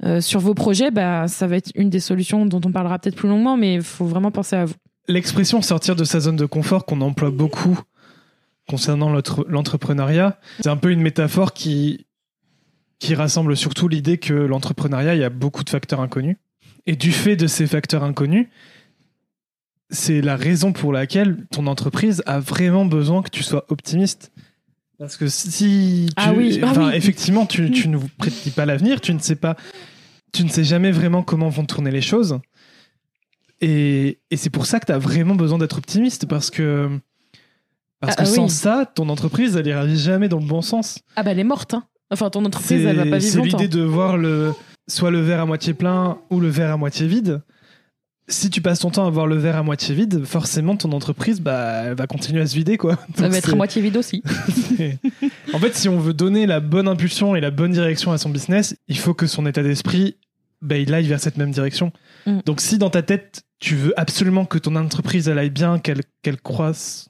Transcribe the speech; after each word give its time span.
euh, 0.03 0.22
sur 0.22 0.39
vos 0.39 0.53
projets, 0.53 0.91
bah, 0.91 1.27
ça 1.27 1.48
va 1.48 1.58
être 1.58 1.72
une 1.75 1.89
des 1.89 2.00
solutions 2.00 2.46
dont 2.46 2.62
on 2.63 2.72
parlera 2.72 3.00
peut-être 3.00 3.15
plus 3.15 3.30
longuement, 3.30 3.58
mais 3.58 3.75
il 3.75 3.82
faut 3.82 4.06
vraiment 4.06 4.32
penser 4.32 4.56
à 4.56 4.65
vous. 4.65 4.75
L'expression 5.08 5.62
sortir 5.62 5.96
de 5.96 6.03
sa 6.03 6.20
zone 6.20 6.36
de 6.36 6.46
confort 6.46 6.86
qu'on 6.86 7.01
emploie 7.01 7.32
beaucoup 7.32 7.80
concernant 8.70 9.10
l'entrepreneuriat, 9.48 10.39
c'est 10.62 10.70
un 10.70 10.77
peu 10.77 10.91
une 10.91 11.01
métaphore 11.01 11.53
qui, 11.53 12.06
qui 13.00 13.15
rassemble 13.15 13.58
surtout 13.58 13.88
l'idée 13.88 14.18
que 14.18 14.34
l'entrepreneuriat, 14.34 15.15
il 15.15 15.22
y 15.22 15.24
a 15.24 15.30
beaucoup 15.30 15.63
de 15.63 15.70
facteurs 15.70 16.00
inconnus. 16.01 16.38
Et 16.86 16.96
du 16.96 17.12
fait 17.12 17.36
de 17.36 17.48
ces 17.48 17.68
facteurs 17.68 18.03
inconnus, 18.03 18.48
c'est 19.89 20.22
la 20.22 20.36
raison 20.36 20.72
pour 20.72 20.94
laquelle 20.94 21.46
ton 21.51 21.68
entreprise 21.68 22.24
a 22.25 22.39
vraiment 22.39 22.86
besoin 22.86 23.22
que 23.22 23.30
tu 23.30 23.44
sois 23.44 23.65
optimiste. 23.70 24.32
Parce 24.98 25.18
que 25.18 25.27
si 25.27 26.08
tu, 26.08 26.13
Ah 26.15 26.34
oui, 26.34 26.60
ah 26.63 26.74
oui. 26.77 26.91
effectivement, 26.94 27.46
tu, 27.46 27.72
tu 27.72 27.88
ne 27.89 27.98
prédis 28.18 28.51
pas 28.51 28.65
l'avenir, 28.65 29.01
tu 29.01 29.13
ne 29.13 29.20
sais 29.20 29.36
pas, 29.36 29.58
tu 30.32 30.44
ne 30.44 30.50
sais 30.50 30.63
jamais 30.63 30.91
vraiment 30.91 31.24
comment 31.24 31.50
vont 31.50 31.65
tourner 31.65 31.91
les 31.91 32.01
choses. 32.01 32.39
Et, 33.60 34.20
et 34.32 34.38
c'est 34.38 34.50
pour 34.50 34.65
ça 34.65 34.80
que 34.80 34.86
tu 34.86 34.91
as 34.91 34.98
vraiment 34.98 35.36
besoin 35.36 35.58
d'être 35.58 35.77
optimiste 35.77 36.25
parce 36.27 36.50
que, 36.50 37.00
parce 38.01 38.15
Ah, 38.17 38.24
que 38.24 38.27
ah 38.27 38.31
sans 38.34 38.43
oui. 38.43 38.50
ça, 38.50 38.91
ton 38.93 39.08
entreprise, 39.10 39.55
elle 39.55 39.67
ira 39.67 39.88
jamais 39.88 40.27
dans 40.27 40.39
le 40.39 40.46
bon 40.46 40.62
sens. 40.62 41.00
Ah 41.15 41.24
bah 41.24 41.31
elle 41.31 41.39
est 41.39 41.43
morte. 41.46 41.74
Hein. 41.74 41.84
Enfin, 42.12 42.29
ton 42.29 42.43
entreprise, 42.43 42.81
C'est 42.81 42.89
elle 42.89 42.98
va 42.98 43.05
pas 43.05 43.20
c'est 43.22 43.29
vivre 43.29 43.46
longtemps. 43.46 43.58
l'idée 43.60 43.77
de 43.77 43.84
voir 43.84 44.17
le, 44.17 44.53
soit 44.89 45.12
le 45.12 45.22
verre 45.22 45.39
à 45.41 45.46
moitié 45.46 45.74
plein 45.74 46.17
ou 46.29 46.39
le 46.41 46.50
verre 46.50 46.72
à 46.72 46.77
moitié 46.77 47.08
vide. 47.08 47.41
Si 48.27 48.50
tu 48.50 48.62
passes 48.62 48.79
ton 48.79 48.91
temps 48.91 49.05
à 49.05 49.10
voir 49.10 49.27
le 49.27 49.36
verre 49.36 49.58
à 49.58 49.63
moitié 49.63 49.93
vide, 49.93 50.24
forcément 50.25 50.77
ton 50.77 50.91
entreprise 50.93 51.41
bah, 51.41 51.84
elle 51.86 51.96
va 51.96 52.08
continuer 52.08 52.41
à 52.41 52.48
se 52.48 52.55
vider. 52.55 52.77
Quoi. 52.77 52.98
Ça 53.15 53.27
va 53.27 53.38
être 53.38 53.46
c'est- 53.48 53.51
à 53.53 53.55
moitié 53.55 53.81
vide 53.81 53.98
aussi. 53.98 54.24
c'est- 54.77 55.00
en 55.53 55.60
fait, 55.60 55.75
si 55.75 55.89
on 55.89 56.00
veut 56.00 56.13
donner 56.13 56.46
la 56.46 56.60
bonne 56.60 56.88
impulsion 56.88 57.36
et 57.36 57.41
la 57.41 57.51
bonne 57.51 57.72
direction 57.72 58.12
à 58.13 58.17
son 58.17 58.29
business, 58.29 58.75
il 58.88 58.98
faut 58.98 59.13
que 59.13 59.25
son 59.27 59.46
état 59.46 59.63
d'esprit 59.63 60.15
bah, 60.62 60.77
il 60.77 60.93
aille 60.93 61.08
vers 61.08 61.20
cette 61.20 61.38
même 61.38 61.51
direction. 61.51 61.91
Mm. 62.27 62.39
Donc 62.46 62.62
si 62.62 62.77
dans 62.77 62.89
ta 62.91 63.01
tête, 63.01 63.41
tu 63.60 63.75
veux 63.75 63.93
absolument 64.00 64.46
que 64.46 64.58
ton 64.60 64.75
entreprise 64.75 65.27
elle 65.27 65.39
aille 65.39 65.50
bien, 65.50 65.79
qu'elle 65.79 66.01
qu'elle 66.22 66.39
croisse, 66.39 67.08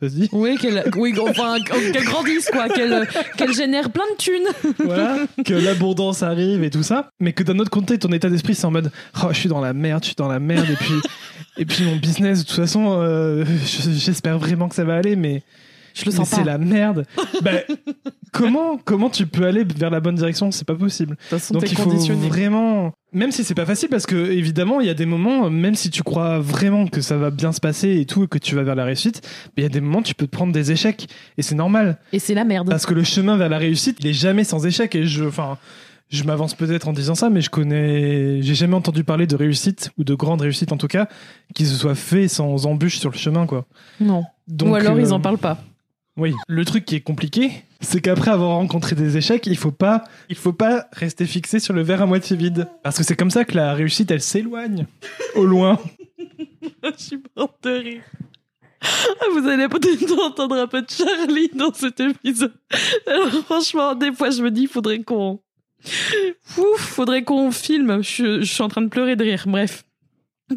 ça 0.00 0.08
se 0.08 0.14
dit 0.14 0.28
Oui, 0.32 0.56
qu'elle 0.56 0.82
oui, 0.96 1.14
enfin, 1.20 1.56
qu'elle 1.60 2.04
grandisse, 2.04 2.48
quoi, 2.50 2.68
qu'elle 2.68 3.52
génère 3.54 3.90
plein 3.90 4.04
de 4.12 4.16
thunes. 4.16 4.74
voilà, 4.84 5.18
que 5.44 5.54
l'abondance 5.54 6.22
arrive 6.22 6.62
et 6.64 6.70
tout 6.70 6.82
ça, 6.82 7.10
mais 7.20 7.32
que 7.32 7.42
d'un 7.42 7.58
autre 7.58 7.70
côté, 7.70 7.98
ton 7.98 8.10
état 8.12 8.28
d'esprit, 8.30 8.54
c'est 8.54 8.64
en 8.66 8.70
mode 8.70 8.90
oh, 9.22 9.28
je 9.30 9.36
suis 9.38 9.48
dans 9.48 9.60
la 9.60 9.72
merde, 9.72 10.02
je 10.02 10.06
suis 10.08 10.16
dans 10.16 10.28
la 10.28 10.38
merde, 10.40 10.68
et 10.70 10.76
puis, 10.76 10.94
et 11.58 11.64
puis 11.64 11.84
mon 11.84 11.96
business, 11.96 12.40
de 12.40 12.44
toute 12.46 12.56
façon, 12.56 13.00
euh, 13.02 13.44
je- 13.44 13.90
j'espère 13.92 14.38
vraiment 14.38 14.68
que 14.68 14.74
ça 14.74 14.84
va 14.84 14.96
aller, 14.96 15.16
mais, 15.16 15.42
Je 15.94 16.04
le 16.04 16.10
mais 16.10 16.16
sens 16.16 16.28
c'est 16.28 16.44
la 16.44 16.58
merde. 16.58 17.06
Ben, 17.42 17.62
comment, 18.32 18.78
comment 18.84 19.08
tu 19.08 19.26
peux 19.26 19.46
aller 19.46 19.64
vers 19.64 19.90
la 19.90 20.00
bonne 20.00 20.14
direction? 20.14 20.50
C'est 20.50 20.66
pas 20.66 20.74
possible. 20.74 21.16
Façon, 21.20 21.54
Donc 21.54 21.70
il 21.70 21.76
faut 21.76 21.90
vraiment, 21.90 22.92
même 23.12 23.32
si 23.32 23.44
c'est 23.44 23.54
pas 23.54 23.64
facile, 23.64 23.88
parce 23.88 24.04
que 24.04 24.30
évidemment, 24.30 24.80
il 24.80 24.86
y 24.86 24.90
a 24.90 24.94
des 24.94 25.06
moments, 25.06 25.48
même 25.48 25.74
si 25.74 25.88
tu 25.90 26.02
crois 26.02 26.38
vraiment 26.38 26.86
que 26.86 27.00
ça 27.00 27.16
va 27.16 27.30
bien 27.30 27.52
se 27.52 27.60
passer 27.60 27.98
et 27.98 28.04
tout, 28.04 28.24
et 28.24 28.26
que 28.28 28.38
tu 28.38 28.54
vas 28.56 28.62
vers 28.62 28.74
la 28.74 28.84
réussite, 28.84 29.22
il 29.56 29.62
y 29.62 29.66
a 29.66 29.70
des 29.70 29.80
moments, 29.80 30.02
tu 30.02 30.14
peux 30.14 30.26
te 30.26 30.30
prendre 30.30 30.52
des 30.52 30.70
échecs, 30.70 31.08
et 31.38 31.42
c'est 31.42 31.54
normal. 31.54 31.98
Et 32.12 32.18
c'est 32.18 32.34
la 32.34 32.44
merde. 32.44 32.68
Parce 32.68 32.84
que 32.84 32.94
le 32.94 33.04
chemin 33.04 33.36
vers 33.36 33.48
la 33.48 33.58
réussite, 33.58 33.96
il 34.00 34.06
est 34.06 34.12
jamais 34.12 34.44
sans 34.44 34.66
échec. 34.66 34.94
Et 34.94 35.06
je, 35.06 35.24
enfin, 35.24 35.56
je 36.10 36.24
m'avance 36.24 36.54
peut-être 36.54 36.88
en 36.88 36.92
disant 36.92 37.14
ça, 37.14 37.30
mais 37.30 37.40
je 37.40 37.50
connais, 37.50 38.42
j'ai 38.42 38.54
jamais 38.54 38.74
entendu 38.74 39.04
parler 39.04 39.26
de 39.26 39.36
réussite 39.36 39.90
ou 39.96 40.04
de 40.04 40.14
grande 40.14 40.40
réussite 40.40 40.72
en 40.72 40.76
tout 40.76 40.88
cas 40.88 41.08
qui 41.54 41.64
se 41.66 41.74
soit 41.74 41.94
fait 41.94 42.28
sans 42.28 42.66
embûches 42.66 42.98
sur 42.98 43.10
le 43.10 43.16
chemin, 43.16 43.46
quoi. 43.46 43.64
Non. 44.00 44.24
Donc, 44.48 44.70
Ou 44.70 44.74
alors 44.74 44.96
euh, 44.96 45.00
ils 45.00 45.12
en 45.12 45.20
parlent 45.20 45.38
pas. 45.38 45.62
Oui. 46.20 46.34
Le 46.48 46.66
truc 46.66 46.84
qui 46.84 46.96
est 46.96 47.00
compliqué, 47.00 47.64
c'est 47.80 48.02
qu'après 48.02 48.30
avoir 48.30 48.50
rencontré 48.50 48.94
des 48.94 49.16
échecs, 49.16 49.46
il 49.46 49.56
faut 49.56 49.70
pas, 49.70 50.04
il 50.28 50.36
faut 50.36 50.52
pas 50.52 50.86
rester 50.92 51.24
fixé 51.24 51.60
sur 51.60 51.72
le 51.72 51.80
verre 51.80 52.02
à 52.02 52.06
moitié 52.06 52.36
vide, 52.36 52.68
parce 52.82 52.98
que 52.98 53.04
c'est 53.04 53.16
comme 53.16 53.30
ça 53.30 53.46
que 53.46 53.56
la 53.56 53.72
réussite, 53.72 54.10
elle 54.10 54.20
s'éloigne 54.20 54.86
au 55.34 55.46
loin. 55.46 55.78
Je 56.18 56.90
suis 57.02 57.22
morte 57.34 57.56
de 57.62 57.70
rire. 57.70 58.02
Ah, 58.82 59.24
Vous 59.32 59.48
allez 59.48 59.66
peut-être 59.68 60.12
entendre 60.22 60.56
un 60.56 60.66
peu 60.66 60.82
de 60.82 60.90
Charlie 60.90 61.48
dans 61.54 61.72
cet 61.72 62.00
épisode. 62.00 62.52
Alors 63.06 63.30
franchement, 63.46 63.94
des 63.94 64.12
fois 64.12 64.28
je 64.28 64.42
me 64.42 64.50
dis, 64.50 64.66
faudrait 64.66 65.02
qu'on... 65.02 65.40
Ouf, 66.58 66.76
faudrait 66.80 67.24
qu'on 67.24 67.50
filme. 67.50 68.02
Je, 68.02 68.42
je 68.42 68.52
suis 68.52 68.62
en 68.62 68.68
train 68.68 68.82
de 68.82 68.88
pleurer 68.88 69.16
de 69.16 69.24
rire. 69.24 69.44
Bref. 69.46 69.84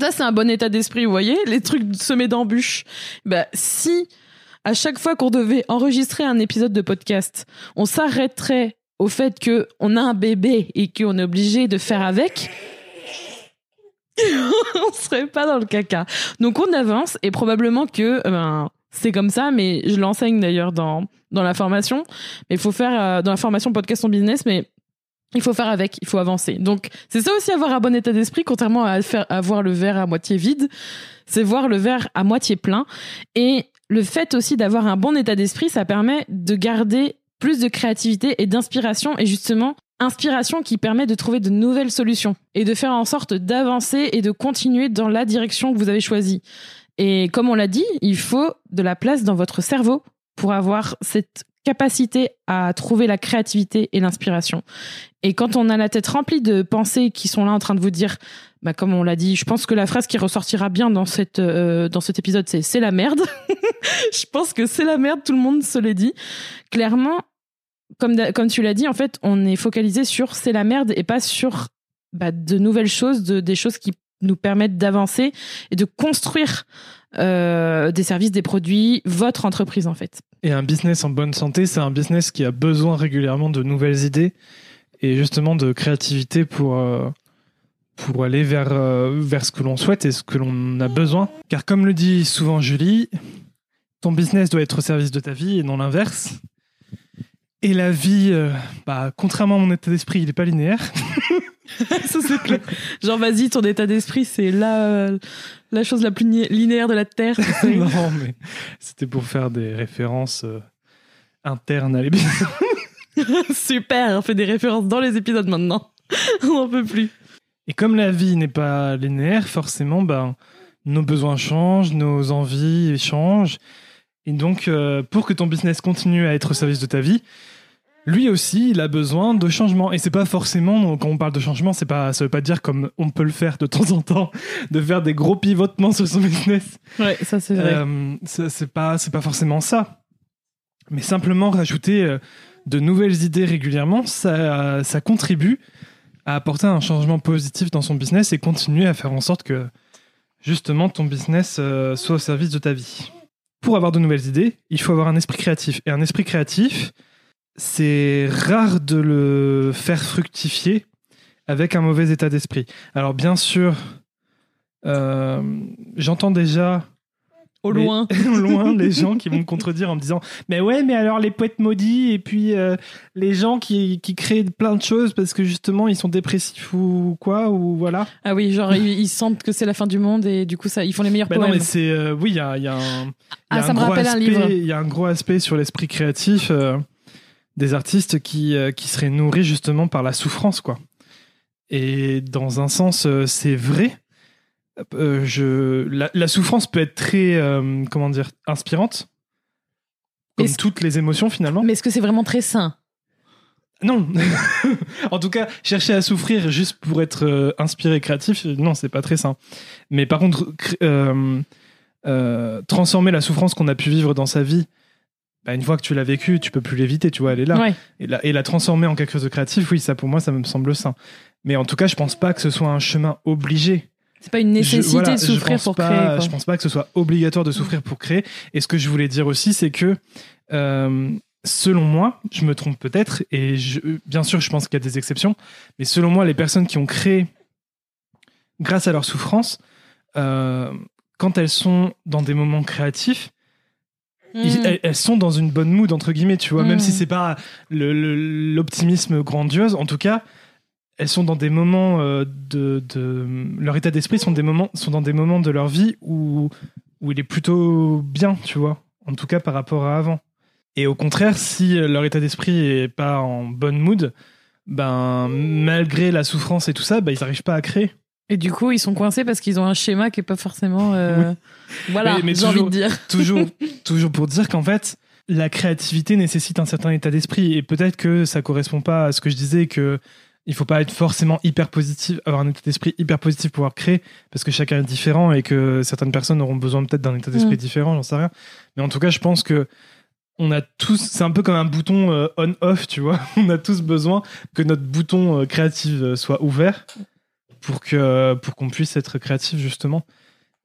Ça, 0.01 0.12
c'est 0.12 0.24
un 0.24 0.34
bon 0.34 0.50
état 0.50 0.67
d'esprit, 0.67 1.05
vous 1.05 1.12
voyez 1.12 1.38
Les 1.46 1.62
trucs 1.62 1.84
semés 1.96 2.27
d'embûches. 2.27 2.84
Bah, 3.25 3.48
si 3.53 4.10
à 4.65 4.74
chaque 4.74 5.00
fois 5.00 5.15
qu'on 5.15 5.29
devait 5.29 5.65
enregistrer 5.67 6.24
un 6.24 6.39
épisode 6.39 6.74
de 6.74 6.82
podcast, 6.82 7.46
on 7.75 7.86
s'arrêterait 7.86 8.75
au 9.00 9.08
fait 9.08 9.39
que 9.39 9.67
on 9.79 9.98
a 9.98 10.01
un 10.01 10.13
bébé 10.13 10.70
et 10.75 10.88
qu'on 10.88 11.17
est 11.17 11.24
obligé 11.24 11.67
de 11.67 11.77
faire 11.77 12.01
avec, 12.01 12.50
on 14.75 14.93
serait 14.93 15.27
pas 15.27 15.46
dans 15.46 15.58
le 15.58 15.65
caca. 15.65 16.05
Donc 16.39 16.60
on 16.60 16.72
avance 16.74 17.17
et 17.22 17.32
probablement 17.32 17.88
que 17.88 18.25
euh, 18.25 18.32
ben, 18.32 18.70
c'est 18.91 19.12
comme 19.12 19.29
ça, 19.29 19.51
mais 19.51 19.82
je 19.86 20.00
l'enseigne 20.00 20.39
d'ailleurs 20.39 20.72
dans 20.72 21.05
dans 21.32 21.43
la 21.43 21.53
formation. 21.53 22.03
Mais 22.50 22.55
il 22.55 22.60
faut 22.60 22.72
faire 22.72 23.00
euh, 23.00 23.22
dans 23.22 23.32
la 23.32 23.38
formation 23.38 23.74
podcast 23.74 24.05
en 24.05 24.10
business, 24.10 24.46
mais 24.46 24.70
il 25.36 25.42
faut 25.42 25.54
faire 25.54 25.68
avec, 25.68 25.98
il 26.02 26.08
faut 26.08 26.18
avancer. 26.18 26.54
Donc 26.54 26.88
c'est 27.10 27.22
ça 27.22 27.32
aussi 27.36 27.52
avoir 27.52 27.74
un 27.74 27.80
bon 27.80 27.96
état 27.96 28.13
d'esprit, 28.13 28.44
contrairement 28.44 28.86
à 28.86 29.00
avoir 29.30 29.62
le 29.62 29.72
verre 29.72 29.98
à 29.98 30.06
moitié 30.06 30.38
vide, 30.38 30.70
c'est 31.25 31.44
voir 31.44 31.68
le 31.68 31.78
verre 31.78 32.10
à 32.13 32.24
moitié 32.24 32.56
plein. 32.56 32.86
Et 33.36 33.66
le 33.90 34.04
fait 34.04 34.34
aussi 34.34 34.58
d'avoir 34.58 34.88
un 34.88 34.98
bon 34.98 35.16
état 35.16 35.36
d'esprit, 35.36 35.70
ça 35.70 35.86
permet 35.86 36.25
de 36.30 36.56
garder 36.56 37.16
plus 37.40 37.60
de 37.60 37.68
créativité 37.68 38.42
et 38.42 38.48
d'inspiration 38.48 39.18
et 39.18 39.25
justement 39.25 39.75
inspiration 40.00 40.63
qui 40.63 40.78
permet 40.78 41.06
de 41.06 41.16
trouver 41.16 41.40
de 41.40 41.50
nouvelles 41.50 41.92
solutions 41.92 42.36
et 42.56 42.63
de 42.63 42.74
faire 42.74 42.92
en 42.92 43.06
sorte 43.06 43.34
d'avancer 43.34 44.10
et 44.13 44.22
de 44.22 44.32
continuer 44.32 44.90
dans 44.90 45.10
la 45.10 45.25
direction 45.25 45.74
que 45.74 45.78
vous 45.78 45.90
avez 45.90 46.02
choisie. 46.02 46.42
Et 46.98 47.30
comme 47.30 47.50
on 47.50 47.56
l'a 47.56 47.68
dit, 47.68 47.86
il 48.02 48.18
faut 48.18 48.54
de 48.72 48.84
la 48.84 48.96
place 48.96 49.24
dans 49.24 49.36
votre 49.36 49.62
cerveau 49.62 50.04
pour 50.36 50.54
avoir 50.54 50.96
cette 51.02 51.44
capacité 51.63 52.29
à 52.48 52.74
trouver 52.74 53.08
la 53.08 53.17
créativité 53.17 53.89
et 53.93 54.00
l'inspiration. 54.00 54.63
Et 55.22 55.34
quand 55.34 55.55
on 55.55 55.70
a 55.70 55.77
la 55.77 55.89
tête 55.89 56.08
remplie 56.08 56.41
de 56.41 56.62
pensées 56.62 57.10
qui 57.10 57.27
sont 57.27 57.46
là 57.46 57.51
en 57.51 57.60
train 57.60 57.75
de 57.75 57.79
vous 57.79 57.91
dire, 57.91 58.17
bah 58.62 58.74
comme 58.74 58.93
on 58.93 59.03
l'a 59.03 59.15
dit, 59.15 59.36
je 59.36 59.46
pense 59.46 59.65
que 59.65 59.74
la 59.74 59.86
phrase 59.86 60.08
qui 60.08 60.17
ressortira 60.17 60.70
bien 60.70 60.89
dans 60.89 61.05
cette 61.05 61.39
euh, 61.39 61.89
dans 61.89 62.01
cet 62.01 62.20
épisode, 62.20 62.48
c'est 62.48 62.62
c'est 62.62 62.79
la 62.79 62.91
merde. 62.91 63.22
je 64.13 64.25
pense 64.32 64.53
que 64.53 64.65
c'est 64.65 64.86
la 64.86 64.98
merde, 64.98 65.22
tout 65.24 65.34
le 65.34 65.39
monde 65.39 65.63
se 65.63 65.79
l'est 65.79 65.93
dit. 65.93 66.13
Clairement, 66.72 67.22
comme 68.00 68.15
comme 68.34 68.48
tu 68.48 68.62
l'as 68.62 68.74
dit, 68.74 68.88
en 68.88 68.93
fait, 68.93 69.20
on 69.24 69.46
est 69.46 69.55
focalisé 69.55 70.03
sur 70.03 70.36
c'est 70.36 70.51
la 70.51 70.63
merde 70.63 70.93
et 70.96 71.03
pas 71.03 71.20
sur 71.20 71.67
bah, 72.13 72.32
de 72.32 72.58
nouvelles 72.58 72.88
choses, 72.88 73.24
de, 73.24 73.39
des 73.39 73.55
choses 73.55 73.77
qui 73.77 73.91
nous 74.24 74.36
permettent 74.36 74.77
d'avancer 74.77 75.32
et 75.72 75.75
de 75.75 75.86
construire 75.86 76.65
euh, 77.20 77.92
des 77.92 78.01
services, 78.01 78.32
des 78.32 78.42
produits, 78.42 79.03
votre 79.06 79.46
entreprise 79.46 79.86
en 79.86 79.94
fait. 79.94 80.22
Et 80.42 80.51
un 80.51 80.63
business 80.63 81.03
en 81.03 81.12
bonne 81.12 81.34
santé, 81.34 81.68
c'est 81.68 81.80
un 81.80 81.92
business 81.92 82.32
qui 82.32 82.44
a 82.44 82.51
besoin 82.51 82.96
régulièrement 82.96 83.51
de 83.51 83.62
nouvelles 83.62 84.03
idées 84.03 84.34
et 85.01 85.15
justement 85.15 85.56
de 85.56 85.74
créativité 85.74 86.44
pour, 86.44 86.75
euh, 86.75 87.08
pour 87.96 88.24
aller 88.24 88.42
vers, 88.42 88.70
euh, 88.72 89.20
vers 89.22 89.46
ce 89.46 89.51
que 89.51 89.62
l'on 89.62 89.77
souhaite 89.77 90.06
et 90.06 90.12
ce 90.12 90.24
que 90.24 90.39
l'on 90.39 90.80
a 90.80 90.88
besoin. 90.88 91.30
Car 91.50 91.65
comme 91.65 91.86
le 91.86 91.94
dit 91.94 92.25
souvent 92.25 92.62
Julie, 92.62 93.10
ton 94.01 94.12
business 94.12 94.50
doit 94.50 94.62
être 94.62 94.80
au 94.80 94.82
service 94.82 95.12
de 95.12 95.20
ta 95.20 95.34
vie 95.34 95.60
et 95.60 95.63
non 95.63 95.77
l'inverse. 95.77 96.39
Et 97.62 97.75
la 97.75 97.92
vie, 97.92 98.34
bah, 98.86 99.12
contrairement 99.15 99.56
à 99.56 99.60
mon 99.60 99.72
état 99.72 99.89
d'esprit, 99.89 100.20
il 100.20 100.25
n'est 100.25 100.34
pas 100.34 100.44
linéaire. 100.44 100.92
ça 102.06 102.20
c'est 102.22 102.42
clair. 102.42 102.60
Genre 103.01 103.18
vas-y, 103.18 103.50
ton 103.50 103.62
état 103.62 103.88
d'esprit, 103.88 104.25
c'est 104.25 104.51
la, 104.51 105.10
la 105.72 105.84
chose 105.84 106.03
la 106.03 106.12
plus 106.12 106.25
linéaire 106.25 106.88
de 106.88 106.94
la 106.94 107.06
Terre. 107.06 107.36
non, 107.63 108.12
mais 108.12 108.36
c'était 108.80 109.08
pour 109.08 109.25
faire 109.25 109.50
des 109.50 109.74
références 109.74 110.46
internes 111.44 111.96
à 111.96 112.01
l'épisode. 112.01 112.48
Super, 113.53 114.18
on 114.18 114.22
fait 114.22 114.36
des 114.36 114.46
références 114.46 114.88
dans 114.88 115.00
les 115.00 115.18
épisodes 115.18 115.48
maintenant. 115.48 115.92
on 116.44 116.53
n'en 116.53 116.70
peut 116.70 116.84
plus. 116.84 117.10
Et 117.68 117.74
comme 117.74 117.96
la 117.96 118.12
vie 118.12 118.36
n'est 118.36 118.48
pas 118.48 118.98
linéaire, 118.98 119.48
forcément, 119.48 120.01
ben, 120.01 120.36
nos 120.86 121.01
besoins 121.01 121.38
changent, 121.38 121.94
nos 121.94 122.32
envies 122.32 122.98
changent. 122.98 123.58
Et 124.25 124.34
donc, 124.34 124.67
euh, 124.67 125.04
pour 125.04 125.26
que 125.26 125.34
ton 125.34 125.48
business 125.48 125.82
continue 125.82 126.26
à 126.26 126.34
être 126.34 126.52
au 126.52 126.54
service 126.54 126.80
de 126.80 126.86
ta 126.86 127.02
vie, 127.02 127.24
lui 128.06 128.30
aussi, 128.30 128.72
il 128.72 128.82
a 128.82 128.88
besoin 128.88 129.34
de 129.34 129.48
changement. 129.50 129.92
Et 129.92 129.98
c'est 129.98 130.10
pas 130.10 130.26
forcément, 130.26 130.98
quand 130.98 131.08
on 131.08 131.18
parle 131.18 131.34
de 131.34 131.39
changement, 131.39 131.74
c'est 131.74 131.86
pas, 131.86 132.13
ça 132.13 132.26
veut 132.26 132.30
pas 132.30 132.42
dire 132.42 132.62
comme 132.62 132.89
on 132.98 133.10
peut 133.10 133.24
le 133.24 133.32
faire 133.32 133.58
de 133.58 133.66
temps 133.66 133.92
en 133.92 134.02
temps, 134.02 134.32
de 134.72 134.82
faire 134.82 135.02
des 135.02 135.13
gros 135.13 135.36
pivotements 135.36 135.92
sur 135.92 136.08
son 136.08 136.20
business. 136.20 136.80
Ouais, 137.00 137.18
ça 137.22 137.39
c'est 137.39 137.56
vrai. 137.56 137.74
Euh, 137.74 138.16
c'est 138.26 138.72
pas, 138.72 138.98
c'est 138.98 139.12
pas 139.12 139.22
forcément 139.22 139.62
ça. 139.62 140.04
Mais 140.92 141.02
simplement 141.02 141.50
rajouter 141.50 142.04
euh, 142.04 142.20
de 142.66 142.80
nouvelles 142.80 143.24
idées 143.24 143.46
régulièrement, 143.46 144.06
ça, 144.06 144.84
ça 144.84 145.02
contribue 145.02 145.60
à 146.26 146.36
apporter 146.36 146.68
un 146.68 146.80
changement 146.80 147.20
positif 147.20 147.72
dans 147.72 147.82
son 147.82 147.96
business 147.96 148.34
et 148.34 148.38
continuer 148.38 148.86
à 148.86 148.94
faire 148.94 149.12
en 149.12 149.22
sorte 149.22 149.44
que 149.44 149.68
justement 150.42 150.89
ton 150.89 151.06
business 151.06 151.58
euh, 151.60 151.96
soit 151.96 152.16
au 152.16 152.20
service 152.20 152.50
de 152.50 152.60
ta 152.60 152.74
vie. 152.74 153.12
Pour 153.62 153.78
avoir 153.78 153.92
de 153.92 154.00
nouvelles 154.00 154.28
idées, 154.28 154.58
il 154.70 154.80
faut 154.80 154.92
avoir 154.92 155.08
un 155.08 155.16
esprit 155.16 155.38
créatif. 155.38 155.82
Et 155.86 155.92
un 155.92 156.02
esprit 156.02 156.26
créatif, 156.26 156.92
c'est 157.56 158.28
rare 158.30 158.80
de 158.80 158.98
le 158.98 159.72
faire 159.74 160.02
fructifier 160.02 160.86
avec 161.48 161.76
un 161.76 161.82
mauvais 161.82 162.12
état 162.12 162.30
d'esprit. 162.30 162.66
Alors 162.96 163.13
bien 163.13 163.36
sûr, 163.36 163.76
euh, 164.86 165.42
j'entends 165.96 166.32
déjà 166.32 166.84
au 167.63 167.72
loin. 167.72 168.08
au 168.28 168.36
loin, 168.36 168.76
les 168.76 168.92
gens 169.02 169.16
qui 169.16 169.30
vont 169.30 169.39
me 169.39 169.44
contredire 169.44 169.89
en 169.89 169.96
me 169.96 170.02
disant 170.02 170.20
Mais 170.50 170.60
ouais, 170.60 170.84
mais 170.84 170.96
alors 170.96 171.20
les 171.20 171.32
poètes 171.32 171.60
maudits 171.60 172.12
et 172.12 172.20
puis 172.20 172.54
euh, 172.54 172.76
les 173.16 173.34
gens 173.34 173.58
qui, 173.58 174.00
qui, 174.02 174.16
créent 174.16 174.44
plein 174.44 174.76
de 174.76 174.82
choses 174.82 175.13
parce 175.13 175.34
que 175.34 175.44
justement 175.44 175.88
ils 175.88 175.96
sont 175.96 176.10
dépressifs 176.10 176.74
ou 176.74 177.18
quoi, 177.20 177.50
ou 177.50 177.76
voilà. 177.76 178.06
Ah 178.24 178.36
oui, 178.36 178.52
genre 178.52 178.76
ils, 178.76 179.08
sentent 179.08 179.44
que 179.44 179.52
c'est 179.52 179.66
la 179.66 179.74
fin 179.74 179.88
du 179.88 179.98
monde 179.98 180.26
et 180.26 180.46
du 180.46 180.58
coup 180.58 180.68
ça, 180.68 180.84
ils 180.84 180.94
font 180.94 181.04
les 181.04 181.10
meilleurs 181.10 181.30
bah 181.30 181.38
poèmes. 181.38 181.52
Non, 181.52 181.56
mais 181.56 181.63
c'est. 181.63 181.89
Euh, 181.89 182.13
oui, 182.13 182.32
il 182.32 182.36
y 182.36 182.39
a, 182.39 182.58
y 182.58 182.68
a, 182.68 182.76
un. 182.76 183.13
ah, 183.50 183.63
ça 183.63 183.74
me 183.74 183.80
rappelle 183.80 184.08
un 184.08 184.18
livre. 184.18 184.50
Il 184.50 184.66
y 184.66 184.72
a 184.72 184.78
un 184.78 184.88
gros 184.88 185.06
aspect 185.06 185.39
sur 185.39 185.56
l'esprit 185.56 185.88
créatif 185.88 186.50
euh, 186.52 186.78
des 187.58 187.74
artistes 187.74 188.20
qui, 188.20 188.56
qui 188.76 188.88
seraient 188.88 189.10
nourris 189.10 189.44
justement 189.44 189.88
par 189.88 190.04
la 190.04 190.13
souffrance, 190.13 190.62
quoi. 190.62 190.80
Et 191.70 192.22
dans 192.22 192.60
un 192.60 192.68
sens, 192.68 193.08
c'est 193.26 193.56
vrai 193.56 194.04
euh, 194.96 195.24
je, 195.24 195.88
la, 196.13 196.28
souffrance 196.28 196.70
peut 196.70 196.80
être 196.80 196.96
très, 196.96 197.36
euh, 197.36 197.84
comment 197.92 198.10
dire, 198.10 198.32
inspirante, 198.48 199.08
comme 200.36 200.48
toutes 200.56 200.82
les 200.82 200.98
émotions 200.98 201.30
finalement. 201.30 201.63
Mais 201.63 201.74
est-ce 201.74 201.84
que 201.84 201.92
c'est 201.92 202.00
vraiment 202.00 202.24
très 202.24 202.42
sain? 202.42 202.76
Non. 203.84 204.08
en 205.12 205.20
tout 205.20 205.30
cas, 205.30 205.48
chercher 205.62 205.94
à 205.94 206.02
souffrir 206.02 206.50
juste 206.50 206.78
pour 206.80 207.02
être 207.02 207.26
euh, 207.26 207.52
inspiré, 207.60 208.00
créatif, 208.00 208.46
non, 208.46 208.74
c'est 208.74 208.89
pas 208.89 209.02
très 209.02 209.18
sain. 209.18 209.36
Mais 209.92 210.06
par 210.08 210.20
contre, 210.20 210.54
transformer 212.68 213.12
la 213.12 213.22
souffrance 213.22 213.54
qu'on 213.54 213.68
a 213.68 213.76
pu 213.76 213.89
vivre 213.92 214.16
dans 214.16 214.26
sa 214.26 214.42
vie, 214.42 214.66
bah, 215.45 215.53
une 215.53 215.62
fois 215.62 215.77
que 215.77 215.82
tu 215.82 215.93
l'as 215.93 216.03
vécu, 216.03 216.39
tu 216.39 216.51
peux 216.51 216.62
plus 216.62 216.77
l'éviter, 216.77 217.12
tu 217.12 217.21
vois, 217.21 217.34
elle 217.34 217.41
est 217.41 217.45
là. 217.45 217.73
Et, 217.99 218.08
la, 218.08 218.23
et 218.25 218.32
la 218.32 218.43
transformer 218.43 218.88
en 218.88 218.95
quelque 218.95 219.12
chose 219.12 219.23
de 219.23 219.29
créatif, 219.29 219.71
oui, 219.71 219.79
ça 219.79 219.95
pour 219.95 220.10
moi, 220.10 220.19
ça 220.19 220.32
me 220.32 220.43
semble 220.43 220.75
sain. 220.75 220.95
Mais 221.43 221.56
en 221.56 221.65
tout 221.65 221.75
cas, 221.75 221.88
je 221.88 221.95
pense 221.95 222.15
pas 222.15 222.34
que 222.34 222.41
ce 222.41 222.49
soit 222.49 222.69
un 222.69 222.79
chemin 222.79 223.17
obligé 223.25 223.89
c'est 224.23 224.32
pas 224.32 224.39
une 224.39 224.53
nécessité 224.53 225.12
de 225.12 225.17
souffrir 225.17 225.62
pour 225.62 225.75
créer. 225.75 226.21
Je 226.21 226.29
pense 226.29 226.45
pas 226.45 226.56
que 226.56 226.63
ce 226.63 226.69
soit 226.69 226.88
obligatoire 226.95 227.43
de 227.43 227.51
souffrir 227.51 227.82
pour 227.82 227.99
créer. 227.99 228.23
Et 228.53 228.62
ce 228.62 228.69
que 228.69 228.77
je 228.77 228.88
voulais 228.88 229.10
dire 229.10 229.27
aussi, 229.27 229.53
c'est 229.53 229.69
que 229.69 229.97
euh, 230.53 231.10
selon 231.43 231.82
moi, 231.82 232.21
je 232.32 232.45
me 232.45 232.56
trompe 232.56 232.79
peut-être, 232.79 233.23
et 233.32 233.58
je, 233.58 233.82
bien 234.06 234.23
sûr, 234.23 234.39
je 234.39 234.49
pense 234.49 234.69
qu'il 234.69 234.79
y 234.79 234.82
a 234.82 234.84
des 234.84 234.97
exceptions, 234.97 235.36
mais 235.77 235.84
selon 235.84 236.10
moi, 236.10 236.23
les 236.23 236.34
personnes 236.34 236.67
qui 236.67 236.77
ont 236.77 236.86
créé 236.86 237.27
grâce 238.62 238.88
à 238.88 238.93
leur 238.93 239.03
souffrance, 239.03 239.58
euh, 240.15 240.71
quand 241.17 241.38
elles 241.38 241.49
sont 241.49 241.93
dans 242.06 242.21
des 242.21 242.34
moments 242.34 242.63
créatifs, 242.63 243.33
hmm. 244.34 244.78
elles, 244.84 244.96
sont 244.96 245.17
dans 245.17 245.32
une 245.32 245.52
bonne 245.52 245.72
mood 245.72 245.91
entre 245.91 246.12
guillemets, 246.12 246.38
tu 246.38 246.54
vois, 246.54 246.63
même 246.63 246.80
si 246.80 246.91
hmm. 246.91 246.96
c'est 246.96 247.06
pas 247.06 247.36
l'optimisme 247.69 249.24
grandiose, 249.24 249.76
en 249.76 249.86
tout 249.86 249.98
cas, 249.98 250.24
elles 250.98 251.08
sont 251.08 251.24
dans 251.24 251.36
des 251.36 251.50
moments 251.50 252.02
euh, 252.02 252.26
de, 252.26 252.82
leur 253.60 253.76
état 253.76 253.91
d'esprit 253.91 254.19
sont 254.19 254.32
des 254.32 254.41
moments 254.41 254.69
sont 254.74 254.91
dans 254.91 255.02
des 255.02 255.13
moments 255.13 255.39
de 255.39 255.52
leur 255.52 255.67
vie 255.67 255.96
où 256.02 256.50
où 257.02 257.12
il 257.12 257.19
est 257.19 257.24
plutôt 257.24 258.02
bien 258.04 258.38
tu 258.43 258.60
vois 258.60 258.84
en 259.06 259.13
tout 259.13 259.28
cas 259.28 259.39
par 259.39 259.54
rapport 259.54 259.86
à 259.86 259.98
avant 259.98 260.19
et 260.76 260.88
au 260.88 260.96
contraire 260.96 261.38
si 261.38 261.76
leur 261.76 262.06
état 262.06 262.19
d'esprit 262.19 262.65
est 262.65 262.88
pas 262.88 263.19
en 263.19 263.46
bonne 263.46 263.80
mood 263.80 264.13
ben 264.67 265.28
malgré 265.30 266.12
la 266.12 266.24
souffrance 266.24 266.69
et 266.69 266.74
tout 266.74 266.84
ça 266.84 267.02
ben, 267.02 267.12
ils 267.12 267.19
n'arrivent 267.19 267.43
pas 267.43 267.56
à 267.56 267.62
créer 267.62 267.91
et 268.30 268.38
du 268.38 268.52
coup 268.52 268.72
ils 268.72 268.80
sont 268.80 268.94
coincés 268.94 269.26
parce 269.26 269.40
qu'ils 269.40 269.60
ont 269.60 269.66
un 269.66 269.74
schéma 269.74 270.10
qui 270.10 270.20
est 270.20 270.24
pas 270.24 270.36
forcément 270.36 270.94
euh, 270.94 271.34
voilà 271.90 272.18
j'ai 272.22 272.46
envie 272.46 272.64
de 272.64 272.70
dire 272.70 273.08
toujours 273.08 273.48
toujours 273.84 274.12
pour 274.12 274.28
dire 274.28 274.48
qu'en 274.48 274.64
fait 274.64 274.98
la 275.28 275.50
créativité 275.50 276.16
nécessite 276.16 276.60
un 276.60 276.66
certain 276.66 276.92
état 276.92 277.12
d'esprit 277.12 277.54
et 277.54 277.62
peut-être 277.62 277.96
que 277.96 278.26
ça 278.26 278.42
correspond 278.42 278.82
pas 278.82 279.06
à 279.06 279.12
ce 279.12 279.22
que 279.22 279.30
je 279.30 279.36
disais 279.36 279.68
que 279.68 280.00
il 280.46 280.54
faut 280.54 280.66
pas 280.66 280.82
être 280.82 280.92
forcément 280.92 281.40
hyper 281.44 281.70
positif, 281.70 282.20
avoir 282.26 282.42
un 282.42 282.50
état 282.50 282.60
d'esprit 282.64 282.94
hyper 282.98 283.18
positif 283.18 283.52
pour 283.52 283.62
pouvoir 283.62 283.74
créer, 283.74 284.02
parce 284.30 284.44
que 284.44 284.52
chacun 284.52 284.80
est 284.80 284.84
différent 284.84 285.32
et 285.32 285.42
que 285.42 285.84
certaines 285.84 286.12
personnes 286.12 286.42
auront 286.42 286.58
besoin 286.58 286.84
peut-être 286.84 287.02
d'un 287.02 287.16
état 287.16 287.32
d'esprit 287.32 287.54
mm. 287.54 287.58
différent, 287.58 287.96
j'en 287.96 288.04
sais 288.04 288.18
rien. 288.18 288.30
Mais 288.76 288.84
en 288.84 288.90
tout 288.90 289.00
cas, 289.00 289.10
je 289.10 289.20
pense 289.20 289.42
que 289.42 289.68
on 290.40 290.52
a 290.52 290.62
tous, 290.62 290.98
c'est 290.98 291.24
un 291.24 291.32
peu 291.32 291.44
comme 291.44 291.56
un 291.56 291.64
bouton 291.64 292.12
euh, 292.12 292.28
on-off, 292.38 292.88
tu 292.88 293.00
vois. 293.00 293.20
on 293.38 293.50
a 293.50 293.58
tous 293.58 293.82
besoin 293.82 294.22
que 294.54 294.64
notre 294.64 294.82
bouton 294.82 295.40
euh, 295.40 295.46
créatif 295.46 296.16
soit 296.16 296.44
ouvert 296.44 296.86
pour 297.63 297.80
que 297.80 298.34
pour 298.36 298.56
qu'on 298.56 298.69
puisse 298.69 298.95
être 298.97 299.17
créatif 299.17 299.60
justement. 299.60 300.04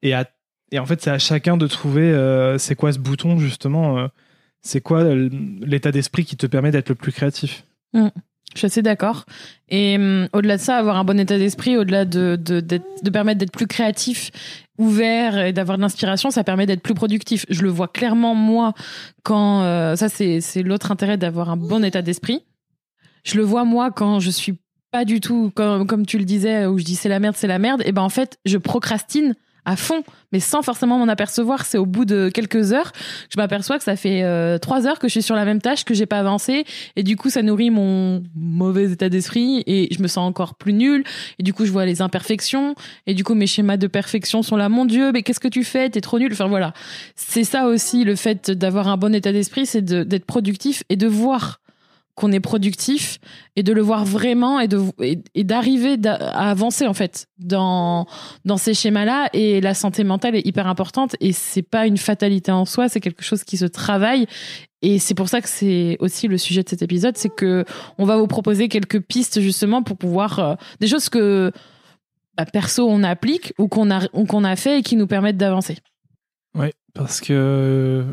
Et 0.03 0.15
à 0.15 0.25
Et 0.71 0.79
en 0.79 0.87
fait, 0.87 1.01
c'est 1.01 1.11
à 1.11 1.19
chacun 1.19 1.57
de 1.57 1.67
trouver 1.67 2.03
euh, 2.13 2.59
c'est 2.59 2.75
quoi 2.75 2.93
ce 2.93 2.99
bouton, 2.99 3.39
justement. 3.39 3.99
euh, 3.99 4.09
c'est 4.61 4.83
quoi 4.83 5.01
euh, 5.03 5.31
l'état 5.63 5.93
d'esprit 5.93 6.25
qui 6.25 6.37
te 6.37 6.47
permet 6.47 6.71
d'être 6.71 6.91
le 6.91 6.95
plus 6.95 7.13
créatif. 7.13 7.65
Je 7.95 8.59
suis 8.59 8.67
assez 8.67 8.83
d'accord. 8.83 9.25
Et 9.69 9.97
hum, 9.97 10.29
au-delà 10.33 10.57
de 10.57 10.63
ça, 10.63 10.77
avoir 10.77 10.97
un 10.99 11.05
bon 11.05 11.19
état 11.19 11.39
d'esprit, 11.39 11.77
au-delà 11.77 12.05
de, 12.05 12.37
de, 12.37 12.61
de 12.61 13.11
permettre 13.11 13.39
d'être 13.39 13.53
plus 13.53 13.67
créatif, 13.67 14.31
ouvert 14.79 15.39
et 15.39 15.53
d'avoir 15.53 15.79
de 15.79 15.83
l'inspiration, 15.83 16.31
ça 16.31 16.45
permet 16.45 16.67
d'être 16.67 16.83
plus 16.83 16.95
productif. 16.95 17.47
Je 17.49 17.63
le 17.63 17.71
vois 17.71 17.89
clairement, 17.89 18.35
moi, 18.35 18.75
quand. 19.23 19.63
euh, 19.63 19.97
ça, 19.97 20.09
c'est 20.09 20.63
l'autre 20.63 20.91
intérêt 20.93 21.17
d'avoir 21.17 21.49
un 21.51 21.57
bon 21.57 21.83
état 21.85 22.03
d'esprit. 22.03 22.45
Je 23.25 23.37
le 23.37 23.45
vois, 23.45 23.65
moi, 23.65 23.91
quand 23.91 24.21
je 24.21 24.31
suis 24.31 24.59
pas 24.91 25.05
du 25.05 25.21
tout, 25.21 25.53
comme, 25.55 25.87
comme 25.87 26.07
tu 26.07 26.19
le 26.19 26.25
disais, 26.25 26.67
où 26.67 26.79
je 26.79 26.85
dis 26.85 26.97
c'est 26.97 27.09
la 27.09 27.21
merde, 27.21 27.37
c'est 27.37 27.47
la 27.47 27.59
merde, 27.59 27.83
et 27.85 27.93
ben 27.93 28.03
en 28.03 28.09
fait, 28.09 28.39
je 28.45 28.59
procrastine 28.59 29.35
à 29.65 29.77
fond, 29.77 30.03
mais 30.33 30.41
sans 30.41 30.63
forcément 30.63 30.99
m'en 30.99 31.09
apercevoir. 31.09 31.67
C'est 31.67 31.77
au 31.77 31.85
bout 31.85 32.07
de 32.07 32.31
quelques 32.33 32.73
heures 32.73 32.91
que 32.93 32.99
je 33.29 33.39
m'aperçois 33.39 33.77
que 33.77 33.85
ça 33.85 33.97
fait 33.97 34.23
euh, 34.23 34.57
trois 34.57 34.87
heures 34.87 34.99
que 34.99 35.09
je 35.09 35.13
suis 35.13 35.23
sur 35.23 35.35
la 35.35 35.45
même 35.45 35.61
tâche, 35.61 35.85
que 35.85 35.93
j'ai 35.93 36.07
pas 36.07 36.19
avancé, 36.21 36.65
et 36.97 37.03
du 37.03 37.17
coup, 37.17 37.29
ça 37.29 37.43
nourrit 37.43 37.69
mon 37.69 38.23
mauvais 38.35 38.91
état 38.91 39.11
d'esprit, 39.11 39.63
et 39.67 39.89
je 39.95 40.01
me 40.01 40.09
sens 40.09 40.27
encore 40.27 40.55
plus 40.55 40.73
nulle, 40.73 41.05
et 41.39 41.43
du 41.43 41.53
coup, 41.53 41.67
je 41.67 41.71
vois 41.71 41.85
les 41.85 42.01
imperfections, 42.01 42.75
et 43.07 43.13
du 43.13 43.25
coup, 43.25 43.35
mes 43.35 43.47
schémas 43.47 43.77
de 43.77 43.89
perfection 43.89 44.43
sont 44.43 44.57
là. 44.57 44.71
Mon 44.71 44.87
Dieu, 44.87 45.13
mais 45.13 45.23
qu'est-ce 45.23 45.41
que 45.41 45.49
tu 45.49 45.65
fais? 45.65 45.91
T'es 45.91 46.01
trop 46.01 46.19
nul. 46.19 46.33
Enfin 46.33 46.49
voilà, 46.49 46.73
c'est 47.15 47.45
ça 47.45 47.67
aussi 47.67 48.05
le 48.05 48.17
fait 48.17 48.51
d'avoir 48.51 48.89
un 48.89 48.97
bon 48.97 49.15
état 49.15 49.33
d'esprit, 49.33 49.67
c'est 49.67 49.85
d'être 49.85 50.25
productif 50.25 50.83
et 50.89 50.97
de 50.97 51.07
voir 51.07 51.61
qu'on 52.19 52.33
est 52.33 52.41
productif 52.41 53.19
et 53.57 53.63
de 53.63 53.73
le 53.73 53.81
voir 53.81 54.05
vraiment 54.05 54.59
et 54.61 54.67
de 54.69 54.83
d'arriver 55.43 55.97
d'a- 55.97 56.17
à 56.17 56.51
avancer 56.51 56.87
en 56.87 56.95
fait 56.95 57.27
dans 57.39 58.07
dans 58.45 58.57
ces 58.57 58.75
schémas-là 58.75 59.29
et 59.33 59.61
la 59.61 59.73
santé 59.75 60.03
mentale 60.05 60.35
est 60.35 60.45
hyper 60.47 60.67
importante 60.67 61.15
et 61.21 61.33
c'est 61.33 61.63
pas 61.63 61.87
une 61.87 61.97
fatalité 61.97 62.51
en 62.51 62.65
soi, 62.65 62.89
c'est 62.89 63.01
quelque 63.01 63.23
chose 63.23 63.45
qui 63.45 63.57
se 63.57 63.65
travaille 63.67 64.27
et 64.83 64.99
c'est 64.99 65.15
pour 65.15 65.29
ça 65.29 65.41
que 65.41 65.49
c'est 65.49 65.97
aussi 66.01 66.29
le 66.29 66.39
sujet 66.39 66.63
de 66.65 66.69
cet 66.69 66.83
épisode, 66.83 67.17
c'est 67.17 67.35
que 67.35 67.65
on 67.99 68.05
va 68.05 68.17
vous 68.17 68.27
proposer 68.27 68.69
quelques 68.69 69.01
pistes 69.01 69.41
justement 69.41 69.83
pour 69.83 69.97
pouvoir 69.97 70.39
euh, 70.41 70.55
des 70.81 70.87
choses 70.89 71.09
que 71.09 71.53
bah, 72.37 72.47
perso 72.47 72.89
on 72.89 73.03
applique 73.05 73.53
ou 73.59 73.69
qu'on 73.69 73.91
a 73.91 74.07
qu'on 74.09 74.45
a 74.45 74.57
fait 74.57 74.81
et 74.81 74.83
qui 74.83 74.97
nous 74.97 75.07
permettent 75.07 75.37
d'avancer. 75.37 75.77
Oui, 76.57 76.71
parce 76.95 77.21
que 77.21 78.05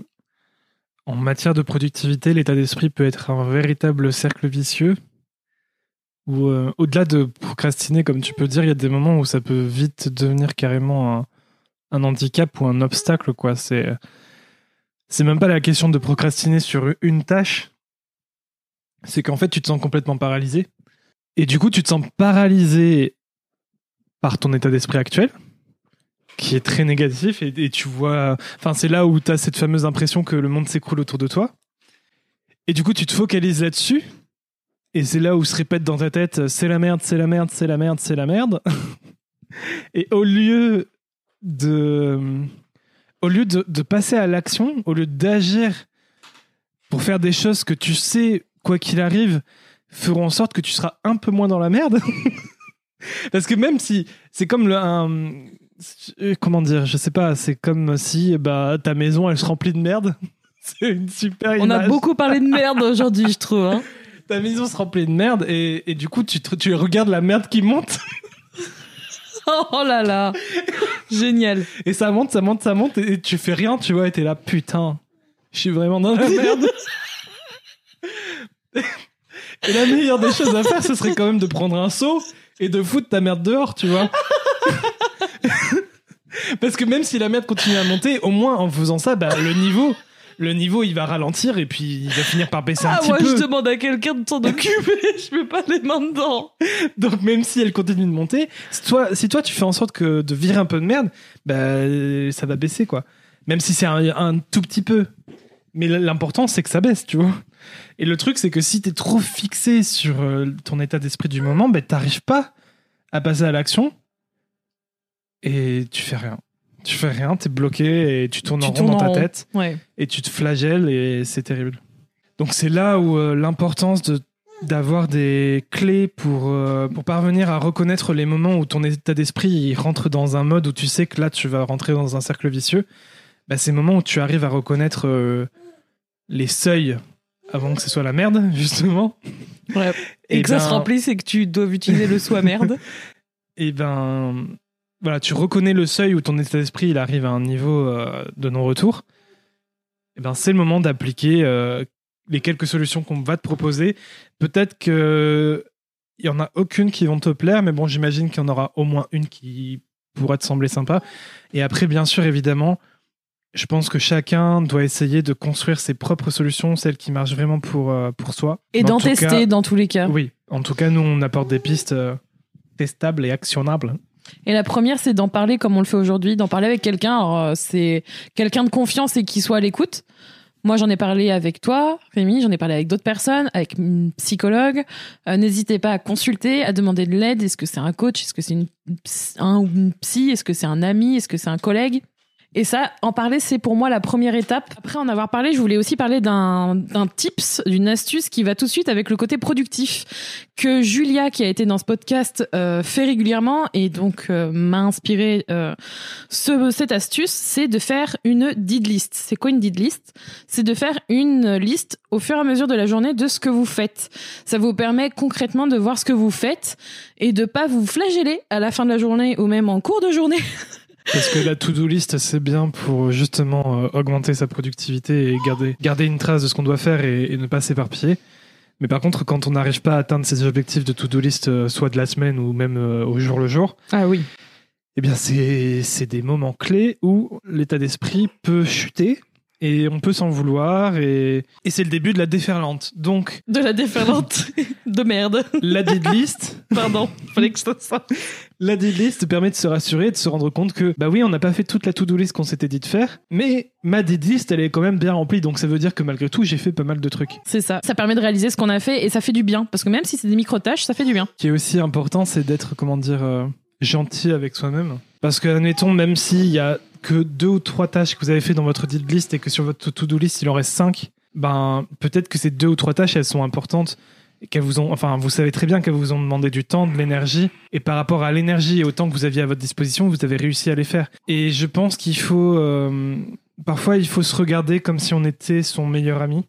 en 1.06 1.15
matière 1.15 1.54
de 1.54 1.62
productivité, 1.62 2.34
l'état 2.34 2.56
d'esprit 2.56 2.89
peut 2.89 3.06
être 3.06 3.30
un 3.30 3.48
véritable 3.50 4.12
cercle 4.12 4.48
vicieux. 4.48 4.96
Où, 6.28 6.48
euh, 6.48 6.74
au-delà 6.80 7.06
de 7.06 7.26
procrastiner, 7.26 8.04
comme 8.04 8.22
tu 8.22 8.34
peux 8.34 8.48
dire, 8.48 8.63
il 8.63 8.68
y 8.68 8.72
a 8.72 8.76
des 8.76 8.89
moments 8.89 9.20
où 9.20 9.26
ça 9.26 9.41
peut 9.41 9.62
vite 9.62 10.10
devenir 10.10 10.56
carrément 10.56 11.28
un, 11.91 12.04
handicap 12.04 12.60
ou 12.60 12.65
un 12.65 12.82
obstacle. 12.82 13.34
quoi. 13.34 13.56
C'est, 13.56 13.96
c'est 15.08 15.24
même 15.24 15.39
pas 15.39 15.48
la 15.48 15.62
question 15.62 15.88
de 15.89 16.00
procrastiner 16.00 16.60
sur 16.60 16.96
une 17.02 17.24
tâche. 17.24 17.72
C'est 19.04 19.22
qu'en 19.22 19.38
fait, 19.38 19.50
tu 19.50 19.62
te 19.62 19.68
sens 19.68 19.80
complètement 19.80 20.18
paralysé. 20.18 20.68
Et 21.38 21.46
du 21.46 21.60
coup, 21.60 21.70
tu 21.70 21.84
te 21.84 21.89
sens 21.89 22.04
paralysé 22.18 23.15
par 24.20 24.39
ton 24.39 24.52
état 24.54 24.72
d'esprit 24.72 24.98
actuel 24.98 25.30
qui 26.38 26.56
est 26.56 26.65
très 26.65 26.84
négatif 26.84 27.41
et, 27.41 27.69
tu 27.69 27.88
vois 27.88 28.38
enfin 28.58 28.74
c'est 28.74 28.88
là 28.88 29.06
où 29.06 29.19
tu 29.19 29.32
as 29.32 29.38
cette 29.38 29.58
fameuse 29.58 29.86
impression 29.86 30.24
que 30.24 30.36
le 30.36 30.50
monde 30.50 30.67
s'écroule 30.67 31.00
autour 31.00 31.17
de 31.17 31.28
toi. 31.28 31.52
Et 32.67 32.74
du 32.74 32.84
coup 32.84 32.93
tu 32.93 33.06
te 33.06 33.13
focalises 33.13 33.63
là-dessus. 33.63 34.04
Et 34.93 35.04
c'est 35.04 35.19
là 35.19 35.36
où 35.36 35.43
se 35.43 35.56
répète 35.56 35.84
dans 35.84 35.98
ta 35.98 36.10
tête 36.10 36.48
c'est 36.48 36.67
la 36.67 36.80
merde 36.80 37.02
c'est 37.04 37.17
la 37.17 37.28
merde 37.28 37.50
c'est 37.52 37.67
la 37.67 37.78
merde 37.78 38.00
c'est 38.00 38.15
la 38.15 38.26
merde. 38.26 38.62
Et 39.93 40.08
au 40.12 40.24
lieu 40.24 40.89
de 41.41 42.19
au 43.21 43.30
lieu 43.30 43.45
de, 43.45 43.82
passer 43.82 44.17
à 44.17 44.28
l'action 44.28 44.84
au 44.86 44.93
lieu 44.93 45.08
d'agir 45.08 45.88
pour 46.89 47.02
faire 47.02 47.19
des 47.19 47.32
choses 47.32 47.63
que 47.63 47.74
tu 47.74 47.93
sais 47.93 48.45
quoi 48.62 48.78
qu'il 48.78 49.02
arrive 49.02 49.41
feront 49.88 50.26
en 50.26 50.30
sorte 50.30 50.54
que 50.54 50.62
tu 50.62 50.71
seras 50.71 50.98
un 51.04 51.15
peu 51.15 51.32
moins 51.32 51.48
dans 51.48 51.60
la 51.60 51.69
merde. 51.69 52.00
Parce 53.32 53.48
que 53.48 53.56
même 53.56 53.80
si 53.80 54.08
c'est 54.32 54.48
comme 54.48 54.67
le, 54.67 54.76
un 54.76 55.45
comment 56.40 56.62
dire, 56.62 56.86
je 56.86 56.98
sais 56.98 57.12
pas, 57.12 57.36
c'est 57.36 57.56
comme 57.56 57.98
si 57.98 58.38
bah 58.38 58.78
ta 58.82 58.94
maison 58.94 59.30
elle 59.30 59.38
se 59.38 59.46
remplit 59.46 59.74
de 59.74 59.80
merde. 59.80 60.16
c'est 60.62 60.90
une 60.90 61.10
super 61.10 61.56
On 61.60 61.70
a 61.70 61.88
beaucoup 61.88 62.16
parlé 62.16 62.40
de 62.40 62.48
merde 62.48 62.82
aujourd'hui, 62.82 63.32
je 63.32 63.38
trouve. 63.38 63.66
hein. 63.66 63.84
Ta 64.28 64.40
maison 64.40 64.66
se 64.66 64.76
remplit 64.76 65.06
de 65.06 65.12
merde 65.12 65.46
et, 65.48 65.84
et 65.92 65.94
du 65.94 66.10
coup 66.10 66.24
tu, 66.24 66.40
tu 66.42 66.74
regardes 66.74 67.10
la 67.10 67.22
merde 67.22 67.48
qui 67.48 67.62
monte 67.62 68.00
Oh 69.72 69.84
là 69.86 70.02
là, 70.02 70.34
génial. 71.12 71.64
et 71.86 71.94
ça 71.94 72.10
monte, 72.10 72.32
ça 72.32 72.42
monte, 72.42 72.64
ça 72.64 72.74
monte 72.74 72.98
et, 72.98 73.14
et 73.14 73.22
tu 73.22 73.38
fais 73.38 73.54
rien, 73.54 73.78
tu 73.78 73.94
vois, 73.94 74.08
et 74.08 74.12
t'es 74.12 74.24
là 74.24 74.34
putain, 74.34 74.98
je 75.52 75.60
suis 75.60 75.70
vraiment 75.70 76.00
dans 76.00 76.16
la 76.16 76.28
merde. 76.28 76.66
et 79.68 79.74
la 79.74 79.86
meilleure 79.86 80.18
des 80.18 80.32
choses 80.32 80.56
à 80.56 80.64
faire, 80.64 80.82
ce 80.84 80.96
serait 80.96 81.14
quand 81.14 81.28
même 81.28 81.38
de 81.38 81.46
prendre 81.46 81.78
un 81.78 81.92
seau 81.92 82.24
et 82.60 82.70
de 82.70 82.82
foutre 82.82 83.10
ta 83.10 83.22
merde 83.22 83.44
dehors, 83.44 83.76
tu 83.76 83.86
vois. 83.88 84.10
Parce 86.62 86.76
que 86.76 86.86
même 86.86 87.04
si 87.04 87.20
la 87.20 87.30
merde 87.30 87.46
continue 87.46 87.78
à 87.78 87.84
monter, 87.84 88.20
au 88.20 88.32
moins 88.32 88.56
en 88.58 88.70
faisant 88.70 88.98
ça, 88.98 89.16
bah, 89.16 89.30
le 89.42 89.54
niveau, 89.54 89.96
le 90.38 90.54
niveau, 90.54 90.84
il 90.84 90.94
va 90.94 91.06
ralentir 91.06 91.58
et 91.58 91.66
puis 91.66 91.84
il 92.04 92.10
va 92.10 92.24
finir 92.24 92.50
par 92.50 92.64
baisser 92.64 92.86
un 92.88 92.92
Ah, 92.94 92.98
petit 93.00 93.10
moi, 93.10 93.18
peu. 93.20 93.26
je 93.38 93.42
demande 93.42 93.68
à 93.68 93.78
quelqu'un 93.78 94.14
de 94.16 94.28
s'en 94.28 94.38
occuper. 94.44 95.16
je 95.18 95.36
mets 95.36 95.46
pas 95.46 95.62
les 95.68 95.80
mains 95.80 96.02
dedans. 96.02 96.52
Donc 96.98 97.22
même 97.22 97.44
si 97.44 97.62
elle 97.62 97.72
continue 97.74 98.06
de 98.06 98.12
monter, 98.12 98.50
si 98.72 98.82
toi, 98.84 99.16
si 99.16 99.30
toi 99.30 99.42
tu 99.42 99.54
fais 99.54 99.64
en 99.64 99.72
sorte 99.72 99.92
que 99.92 100.22
de 100.22 100.36
virer 100.36 100.58
un 100.58 100.66
peu 100.66 100.80
de 100.80 100.86
merde, 100.86 101.10
bah, 101.46 102.32
ça 102.32 102.46
va 102.46 102.56
baisser 102.56 102.86
quoi. 102.86 103.04
Même 103.48 103.60
si 103.60 103.74
c'est 103.74 103.86
un, 103.86 103.98
un 104.16 104.40
tout 104.40 104.62
petit 104.62 104.82
peu. 104.82 105.06
Mais 105.74 105.88
l'important 105.88 106.48
c'est 106.48 106.64
que 106.64 106.70
ça 106.70 106.82
baisse, 106.82 107.06
tu 107.06 107.18
vois. 107.18 107.32
Et 108.00 108.06
le 108.06 108.18
truc 108.18 108.38
c'est 108.38 108.50
que 108.50 108.62
si 108.62 108.82
t'es 108.82 108.92
trop 108.92 109.20
fixé 109.20 109.84
sur 109.84 110.22
euh, 110.22 110.46
ton 110.64 110.80
état 110.80 111.00
d'esprit 111.00 111.30
du 111.30 111.42
moment, 111.42 111.70
bah, 111.70 111.82
t'arrives 111.82 112.22
pas 112.22 112.54
à 113.12 113.22
passer 113.22 113.44
à 113.44 113.52
l'action 113.52 113.94
et 115.46 115.86
tu 115.90 116.02
fais 116.02 116.18
rien. 116.18 116.38
Tu 116.84 116.96
fais 116.98 117.10
rien, 117.10 117.36
t'es 117.38 117.50
bloqué 117.50 118.24
et 118.24 118.30
tu 118.30 118.42
tournes 118.44 118.62
Tu 118.62 118.68
en 118.68 118.72
rond 118.86 118.92
dans 118.92 118.98
ta 118.98 119.10
tête 119.12 119.48
Ouais. 119.54 119.78
et 119.98 120.06
tu 120.08 120.22
te 120.22 120.30
flagelles 120.30 120.90
et 120.90 121.24
c'est 121.26 121.42
terrible. 121.44 121.80
Donc 122.38 122.54
c'est 122.54 122.70
là 122.70 123.00
où 123.00 123.18
euh, 123.18 123.34
l'importance 123.36 124.02
de 124.02 124.20
d'avoir 124.62 125.08
des 125.10 125.66
clés 125.72 126.08
pour 126.08 126.48
euh, 126.50 126.88
pour 126.88 127.04
parvenir 127.04 127.50
à 127.50 127.58
reconnaître 127.58 128.14
les 128.14 128.26
moments 128.26 128.56
où 128.56 128.66
ton 128.66 128.84
état 128.84 129.14
d'esprit 129.14 129.74
rentre 129.76 130.10
dans 130.10 130.38
un 130.38 130.44
mode 130.44 130.68
où 130.68 130.72
tu 130.72 130.88
sais 130.88 131.08
que 131.08 131.20
là 131.20 131.30
tu 131.30 131.48
vas 131.48 131.64
rentrer 131.64 131.94
dans 131.94 132.16
un 132.16 132.22
cercle 132.22 132.50
vicieux. 132.50 132.86
Bah, 133.48 133.58
c'est 133.58 133.72
le 133.72 133.78
moment 133.78 133.98
où 133.98 134.02
tu 134.04 134.20
arrives 134.22 134.44
à 134.46 134.50
reconnaître 134.50 135.08
euh, 135.08 135.48
les 136.30 136.48
seuils 136.48 136.98
avant 137.52 137.74
que 137.76 137.82
ce 137.82 137.90
soit 137.90 138.04
la 138.04 138.14
merde 138.14 138.50
justement. 138.54 139.18
Ouais. 139.76 139.92
Et, 140.30 140.40
Et 140.40 140.42
que 140.42 140.50
ça 140.50 140.58
ben- 140.58 140.64
se 140.64 140.70
remplisse 140.70 141.08
et 141.08 141.16
que 141.18 141.24
tu 141.24 141.48
dois 141.48 141.66
utiliser 141.66 142.08
le 142.08 142.20
soi 142.20 142.42
merde. 142.42 142.78
Et 143.58 143.72
ben 143.72 144.48
voilà, 145.06 145.20
tu 145.20 145.34
reconnais 145.34 145.74
le 145.74 145.86
seuil 145.86 146.13
où 146.13 146.20
ton 146.22 146.38
état 146.38 146.58
d'esprit 146.58 146.89
il 146.89 146.98
arrive 146.98 147.26
à 147.26 147.30
un 147.30 147.39
niveau 147.39 147.88
euh, 147.88 148.26
de 148.38 148.50
non-retour. 148.50 149.04
Et 150.18 150.22
ben 150.22 150.34
c'est 150.34 150.52
le 150.52 150.58
moment 150.58 150.80
d'appliquer 150.80 151.44
euh, 151.44 151.84
les 152.30 152.41
quelques 152.41 152.68
solutions 152.68 153.04
qu'on 153.04 153.22
va 153.22 153.38
te 153.38 153.41
proposer. 153.41 153.96
Peut-être 154.39 154.78
que 154.78 155.63
il 156.18 156.26
y 156.26 156.30
en 156.30 156.39
a 156.39 156.50
aucune 156.56 156.91
qui 156.91 157.06
vont 157.06 157.20
te 157.20 157.30
plaire, 157.30 157.62
mais 157.62 157.72
bon, 157.74 157.88
j'imagine 157.88 158.30
qu'il 158.30 158.38
y 158.41 158.46
en 158.46 158.48
aura 158.48 158.72
au 158.76 158.84
moins 158.86 159.06
une 159.12 159.28
qui 159.28 159.82
pourra 160.13 160.38
te 160.38 160.46
sembler 160.46 160.70
sympa. 160.70 161.02
Et 161.54 161.62
après, 161.62 161.88
bien 161.88 162.06
sûr, 162.06 162.24
évidemment, 162.24 162.80
je 163.54 163.65
pense 163.65 163.89
que 163.89 164.00
chacun 164.00 164.62
doit 164.62 164.84
essayer 164.86 165.22
de 165.22 165.34
construire 165.34 165.80
ses 165.80 165.94
propres 165.94 166.30
solutions, 166.32 166.76
celles 166.78 166.96
qui 166.98 167.12
marchent 167.12 167.36
vraiment 167.36 167.60
pour, 167.60 167.91
euh, 167.91 168.12
pour 168.13 168.34
soi. 168.34 168.60
Et 168.74 168.84
d'en 168.84 168.98
tester 168.98 169.28
cas- 169.28 169.46
dans 169.46 169.62
tous 169.62 169.76
les 169.76 169.88
cas. 169.89 170.08
Oui, 170.08 170.32
en 170.50 170.62
tout 170.62 170.74
cas, 170.74 170.89
nous, 170.89 171.02
on 171.02 171.22
apporte 171.22 171.50
des 171.50 171.60
pistes 171.60 171.94
testables 172.78 173.26
et 173.26 173.32
actionnables. 173.32 173.98
Et 174.46 174.54
la 174.54 174.64
première, 174.64 175.00
c'est 175.00 175.14
d'en 175.14 175.28
parler 175.28 175.58
comme 175.58 175.76
on 175.76 175.80
le 175.80 175.86
fait 175.86 175.98
aujourd'hui, 175.98 176.36
d'en 176.36 176.48
parler 176.48 176.68
avec 176.68 176.82
quelqu'un. 176.82 177.22
Euh, 177.36 177.54
c'est 177.56 178.04
quelqu'un 178.36 178.64
de 178.64 178.70
confiance 178.70 179.18
et 179.18 179.24
qui 179.24 179.42
soit 179.42 179.58
à 179.58 179.60
l'écoute. 179.60 180.04
Moi, 180.64 180.78
j'en 180.78 180.90
ai 180.90 180.98
parlé 180.98 181.30
avec 181.30 181.62
toi, 181.62 182.00
Rémi, 182.16 182.42
j'en 182.42 182.50
ai 182.50 182.58
parlé 182.58 182.74
avec 182.74 182.88
d'autres 182.88 183.04
personnes, 183.04 183.52
avec 183.54 183.78
une 183.78 184.12
psychologue. 184.18 184.84
Euh, 185.30 185.38
N'hésitez 185.38 185.78
pas 185.78 185.92
à 185.92 186.00
consulter, 186.00 186.64
à 186.64 186.74
demander 186.74 187.06
de 187.06 187.16
l'aide. 187.16 187.44
Est-ce 187.44 187.56
que 187.56 187.68
c'est 187.68 187.80
un 187.80 187.94
coach? 187.94 188.24
Est-ce 188.24 188.34
que 188.34 188.42
c'est 188.42 188.58
un 189.38 189.60
une 189.62 189.94
psy? 190.02 190.32
Est-ce 190.32 190.44
que 190.44 190.54
c'est 190.54 190.66
un 190.66 190.82
ami? 190.82 191.18
Est-ce 191.18 191.28
que 191.28 191.38
c'est 191.38 191.50
un 191.50 191.60
collègue? 191.60 192.02
Et 192.56 192.63
ça, 192.63 192.91
en 193.02 193.12
parler, 193.12 193.41
c'est 193.41 193.60
pour 193.60 193.76
moi 193.76 193.89
la 193.89 194.00
première 194.00 194.34
étape. 194.34 194.74
Après 194.78 194.98
en 194.98 195.10
avoir 195.10 195.30
parlé, 195.30 195.52
je 195.52 195.60
voulais 195.60 195.76
aussi 195.76 195.98
parler 195.98 196.22
d'un 196.22 196.78
tips, 197.18 197.62
d'une 197.65 197.89
astuce 197.89 198.30
qui 198.30 198.44
va 198.44 198.56
tout 198.56 198.63
de 198.63 198.70
suite 198.70 198.88
avec 198.88 199.10
le 199.10 199.18
côté 199.18 199.38
productif 199.38 200.06
que 200.56 200.82
Julia, 200.82 201.32
qui 201.32 201.44
a 201.44 201.50
été 201.50 201.65
dans 201.65 201.78
ce 201.78 201.84
podcast, 201.84 202.48
euh, 202.56 202.82
fait 202.82 203.04
régulièrement 203.04 203.65
et 203.74 203.89
donc 203.89 204.28
euh, 204.30 204.52
m'a 204.54 204.80
inspiré 204.80 205.46
euh, 205.52 205.76
ce, 206.30 206.70
cette 206.72 206.94
astuce, 206.94 207.30
c'est 207.30 207.68
de 207.68 207.78
faire 207.78 208.15
une 208.24 208.54
did 208.56 208.88
list. 208.88 209.12
C'est 209.15 209.36
quoi 209.36 209.52
une 209.52 209.60
did 209.60 209.78
list? 209.78 210.13
C'est 210.48 210.63
de 210.63 210.74
faire 210.74 210.98
une 211.10 211.58
liste 211.58 212.00
au 212.10 212.20
fur 212.20 212.38
et 212.38 212.39
à 212.39 212.46
mesure 212.46 212.68
de 212.68 212.76
la 212.76 212.86
journée 212.86 213.13
de 213.13 213.28
ce 213.28 213.41
que 213.41 213.50
vous 213.50 213.65
faites. 213.65 214.10
Ça 214.46 214.58
vous 214.58 214.74
permet 214.74 215.10
concrètement 215.10 215.68
de 215.68 215.76
voir 215.76 215.98
ce 215.98 216.06
que 216.06 216.13
vous 216.13 216.32
faites 216.32 216.78
et 217.18 217.34
de 217.34 217.44
pas 217.44 217.68
vous 217.68 217.86
flageller 217.86 218.39
à 218.50 218.62
la 218.62 218.72
fin 218.72 218.86
de 218.86 218.89
la 218.91 218.98
journée 218.98 219.38
ou 219.38 219.48
même 219.48 219.68
en 219.68 219.82
cours 219.82 220.00
de 220.00 220.12
journée 220.12 220.39
Parce 221.13 221.30
que 221.30 221.39
la 221.39 221.56
to-do 221.56 221.88
list, 221.88 222.18
c'est 222.18 222.39
bien 222.39 222.70
pour 222.70 223.12
justement 223.12 223.84
euh, 223.84 223.88
augmenter 223.94 224.34
sa 224.34 224.48
productivité 224.48 225.32
et 225.34 225.38
garder, 225.46 225.76
garder 225.82 226.06
une 226.06 226.18
trace 226.18 226.41
de 226.44 226.48
ce 226.48 226.54
qu'on 226.56 226.63
doit 226.63 226.78
faire 226.78 227.04
et, 227.06 227.32
et 227.32 227.38
ne 227.38 227.48
pas 227.48 227.62
s'éparpiller. 227.62 228.18
Mais 228.82 228.88
par 228.88 229.00
contre, 229.00 229.24
quand 229.24 229.48
on 229.48 229.52
n'arrive 229.52 229.82
pas 229.82 229.96
à 229.96 230.00
atteindre 230.00 230.26
ses 230.26 230.44
objectifs 230.44 230.84
de 230.84 230.91
to-do 230.94 231.20
list, 231.20 231.48
euh, 231.48 231.70
soit 231.70 231.89
de 231.89 231.98
la 231.98 232.06
semaine 232.06 232.39
ou 232.39 232.52
même 232.54 232.76
euh, 232.78 233.06
au 233.06 233.20
jour 233.20 233.39
le 233.39 233.48
jour, 233.48 233.78
Ah 233.91 234.08
oui. 234.08 234.22
eh 234.98 235.02
bien, 235.02 235.15
c'est 235.15 235.84
c'est 235.84 236.08
des 236.08 236.22
moments 236.22 236.54
clés 236.54 236.98
où 237.02 237.39
l'état 237.48 237.78
d'esprit 237.78 238.28
peut 238.41 238.65
chuter 238.65 239.20
et 239.62 239.88
on 239.89 240.00
peut 240.00 240.13
s'en 240.13 240.30
vouloir 240.30 240.98
et, 240.98 241.44
et 241.63 241.70
c'est 241.70 241.84
le 241.84 241.89
début 241.89 242.13
de 242.13 242.18
la 242.20 242.26
déferlante. 242.26 242.91
Donc, 242.96 243.41
De 243.48 243.60
la 243.60 243.74
déferlante 243.74 244.48
de 244.86 245.04
merde. 245.04 245.44
la 245.62 245.84
dead 245.84 246.08
list, 246.13 246.63
Pardon, 246.76 247.10
fallait 247.34 247.52
que 247.52 247.60
ça. 247.60 247.76
la 248.60 248.76
dead 248.76 248.98
list 248.98 249.26
permet 249.28 249.50
de 249.50 249.56
se 249.56 249.68
rassurer, 249.68 250.12
de 250.12 250.18
se 250.18 250.28
rendre 250.30 250.50
compte 250.50 250.74
que, 250.74 250.94
bah 250.98 251.10
oui, 251.10 251.24
on 251.24 251.30
n'a 251.30 251.39
pas 251.39 251.54
fait 251.54 251.63
toute 251.63 251.86
la 251.86 251.94
to-do 251.94 252.18
list 252.18 252.34
qu'on 252.34 252.44
s'était 252.44 252.68
dit 252.68 252.80
de 252.80 252.86
faire, 252.86 253.20
mais 253.32 253.72
ma 253.84 254.04
dead 254.04 254.24
list, 254.24 254.52
elle 254.52 254.60
est 254.60 254.70
quand 254.70 254.82
même 254.82 255.00
bien 255.00 255.13
remplie. 255.13 255.41
Donc, 255.41 255.60
ça 255.60 255.68
veut 255.68 255.80
dire 255.80 255.94
que 255.94 256.04
malgré 256.04 256.30
tout, 256.30 256.44
j'ai 256.44 256.58
fait 256.58 256.72
pas 256.72 256.84
mal 256.84 257.00
de 257.00 257.10
trucs. 257.10 257.32
C'est 257.46 257.62
ça. 257.62 257.80
Ça 257.84 257.96
permet 257.96 258.15
de 258.15 258.20
réaliser 258.22 258.50
ce 258.50 258.58
qu'on 258.58 258.70
a 258.70 258.80
fait 258.80 259.06
et 259.06 259.10
ça 259.10 259.22
fait 259.22 259.32
du 259.32 259.44
bien. 259.44 259.65
Parce 259.65 259.84
que 259.84 259.89
même 259.89 260.04
si 260.06 260.18
c'est 260.18 260.28
des 260.28 260.36
micro-tâches, 260.36 260.84
ça 260.84 260.94
fait 260.94 261.06
du 261.06 261.13
bien. 261.13 261.28
Ce 261.38 261.41
qui 261.41 261.48
est 261.48 261.52
aussi 261.52 261.80
important, 261.80 262.26
c'est 262.26 262.46
d'être, 262.46 262.76
comment 262.76 262.98
dire, 262.98 263.24
euh, 263.24 263.46
gentil 263.82 264.32
avec 264.32 264.56
soi-même. 264.56 264.98
Parce 265.22 265.39
que, 265.39 265.48
admettons, 265.48 265.91
même 265.91 266.15
s'il 266.15 266.46
y 266.48 266.60
a 266.60 266.78
que 267.08 267.22
deux 267.24 267.48
ou 267.48 267.60
trois 267.60 267.88
tâches 267.88 268.15
que 268.15 268.22
vous 268.26 268.30
avez 268.32 268.41
fait 268.41 268.54
dans 268.54 268.63
votre 268.63 268.88
dead 268.88 269.10
list 269.12 269.34
et 269.34 269.39
que 269.39 269.50
sur 269.50 269.63
votre 269.63 269.91
to-do 269.91 270.18
list, 270.18 270.41
il 270.41 270.50
en 270.50 270.54
reste 270.54 270.72
cinq, 270.72 271.12
ben, 271.36 271.86
peut-être 272.00 272.28
que 272.30 272.38
ces 272.38 272.50
deux 272.50 272.68
ou 272.68 272.76
trois 272.76 272.94
tâches, 272.94 273.15
elles 273.15 273.26
sont 273.26 273.44
importantes. 273.44 273.98
et 274.41 274.48
Qu'elles 274.48 274.63
vous 274.63 274.80
ont, 274.80 274.91
enfin, 274.91 275.15
vous 275.18 275.30
savez 275.30 275.52
très 275.52 275.68
bien 275.68 275.82
qu'elles 275.82 275.94
vous 275.94 276.13
ont 276.13 276.20
demandé 276.22 276.50
du 276.50 276.63
temps, 276.63 276.88
de 276.88 276.98
l'énergie, 276.98 277.50
et 277.74 277.80
par 277.80 277.96
rapport 277.96 278.24
à 278.24 278.32
l'énergie 278.32 278.80
et 278.80 278.84
au 278.84 278.91
temps 278.91 279.08
que 279.08 279.13
vous 279.13 279.26
aviez 279.26 279.41
à 279.41 279.46
votre 279.46 279.62
disposition, 279.62 280.08
vous 280.08 280.24
avez 280.26 280.38
réussi 280.38 280.70
à 280.72 280.76
les 280.76 280.84
faire. 280.84 281.10
Et 281.28 281.52
je 281.52 281.65
pense 281.68 281.96
qu'il 281.98 282.18
faut, 282.18 282.58
euh, 282.58 283.15
parfois, 283.65 283.98
il 283.98 284.08
faut 284.08 284.24
se 284.24 284.36
regarder 284.36 284.80
comme 284.80 284.98
si 285.00 285.13
on 285.13 285.24
était 285.24 285.62
son 285.63 285.86
meilleur 285.86 286.22
ami. 286.22 286.46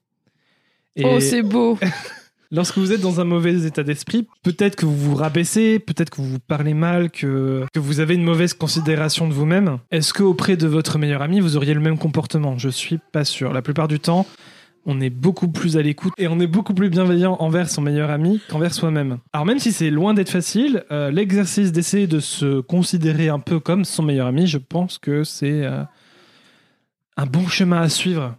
Et- 0.97 1.05
Oh, 1.05 1.21
c'est 1.21 1.43
beau. 1.43 1.79
Lorsque 2.53 2.79
vous 2.79 2.93
êtes 2.93 3.01
dans 3.01 3.21
un 3.21 3.25
mauvais 3.25 3.67
état 3.67 3.83
d'esprit, 3.83 4.27
peut-être 4.43 4.77
que 4.77 4.87
vous 4.87 4.97
vous 4.97 5.15
rabaissez, 5.17 5.79
peut-être 5.79 6.11
que 6.11 6.17
vous 6.17 6.29
vous 6.29 6.39
parlez 6.39 6.75
mal, 6.75 7.11
que, 7.11 7.65
que 7.73 7.81
vous 7.81 8.01
avez 8.01 8.15
une 8.15 8.23
mauvaise 8.23 8.55
considération 8.55 9.27
de 9.27 9.33
vous-même. 9.33 9.79
Est-ce 9.91 10.13
que 10.13 10.23
auprès 10.23 10.57
de 10.57 10.67
votre 10.67 10.99
meilleur 10.99 11.23
ami, 11.23 11.41
vous 11.41 11.57
auriez 11.57 11.75
le 11.75 11.81
même 11.81 11.99
comportement? 11.99 12.57
Je 12.57 12.69
suis 12.69 12.99
pas 13.13 13.25
sûr. 13.25 13.53
La 13.53 13.63
plupart 13.63 13.89
du 13.89 13.99
temps, 13.99 14.27
on 14.85 15.01
est 15.01 15.11
beaucoup 15.11 15.49
plus 15.49 15.77
à 15.77 15.83
l'écoute 15.83 16.13
et 16.17 16.29
on 16.29 16.39
est 16.39 16.47
beaucoup 16.47 16.73
plus 16.73 16.89
bienveillant 16.89 17.37
envers 17.41 17.69
son 17.69 17.83
meilleur 17.83 18.11
ami 18.11 18.41
qu'envers 18.49 18.73
soi-même. 18.73 19.19
Alors 19.33 19.45
même 19.45 19.59
si 19.59 19.73
c'est 19.73 19.91
loin 19.91 20.15
d'être 20.15 20.31
facile, 20.31 20.85
euh, 20.93 21.11
l'exercice 21.11 21.73
d'essayer 21.73 22.07
de 22.07 22.21
se 22.21 22.61
considérer 22.61 23.29
un 23.29 23.41
peu 23.41 23.59
comme 23.59 23.85
son 23.85 24.05
meilleur 24.05 24.29
ami, 24.29 24.47
je 24.47 24.59
pense 24.59 24.99
que 24.99 25.25
c'est 25.25 25.65
euh, 25.65 25.83
un 27.17 27.27
bon 27.27 27.49
chemin 27.49 27.81
à 27.81 27.89
suivre, 27.89 28.37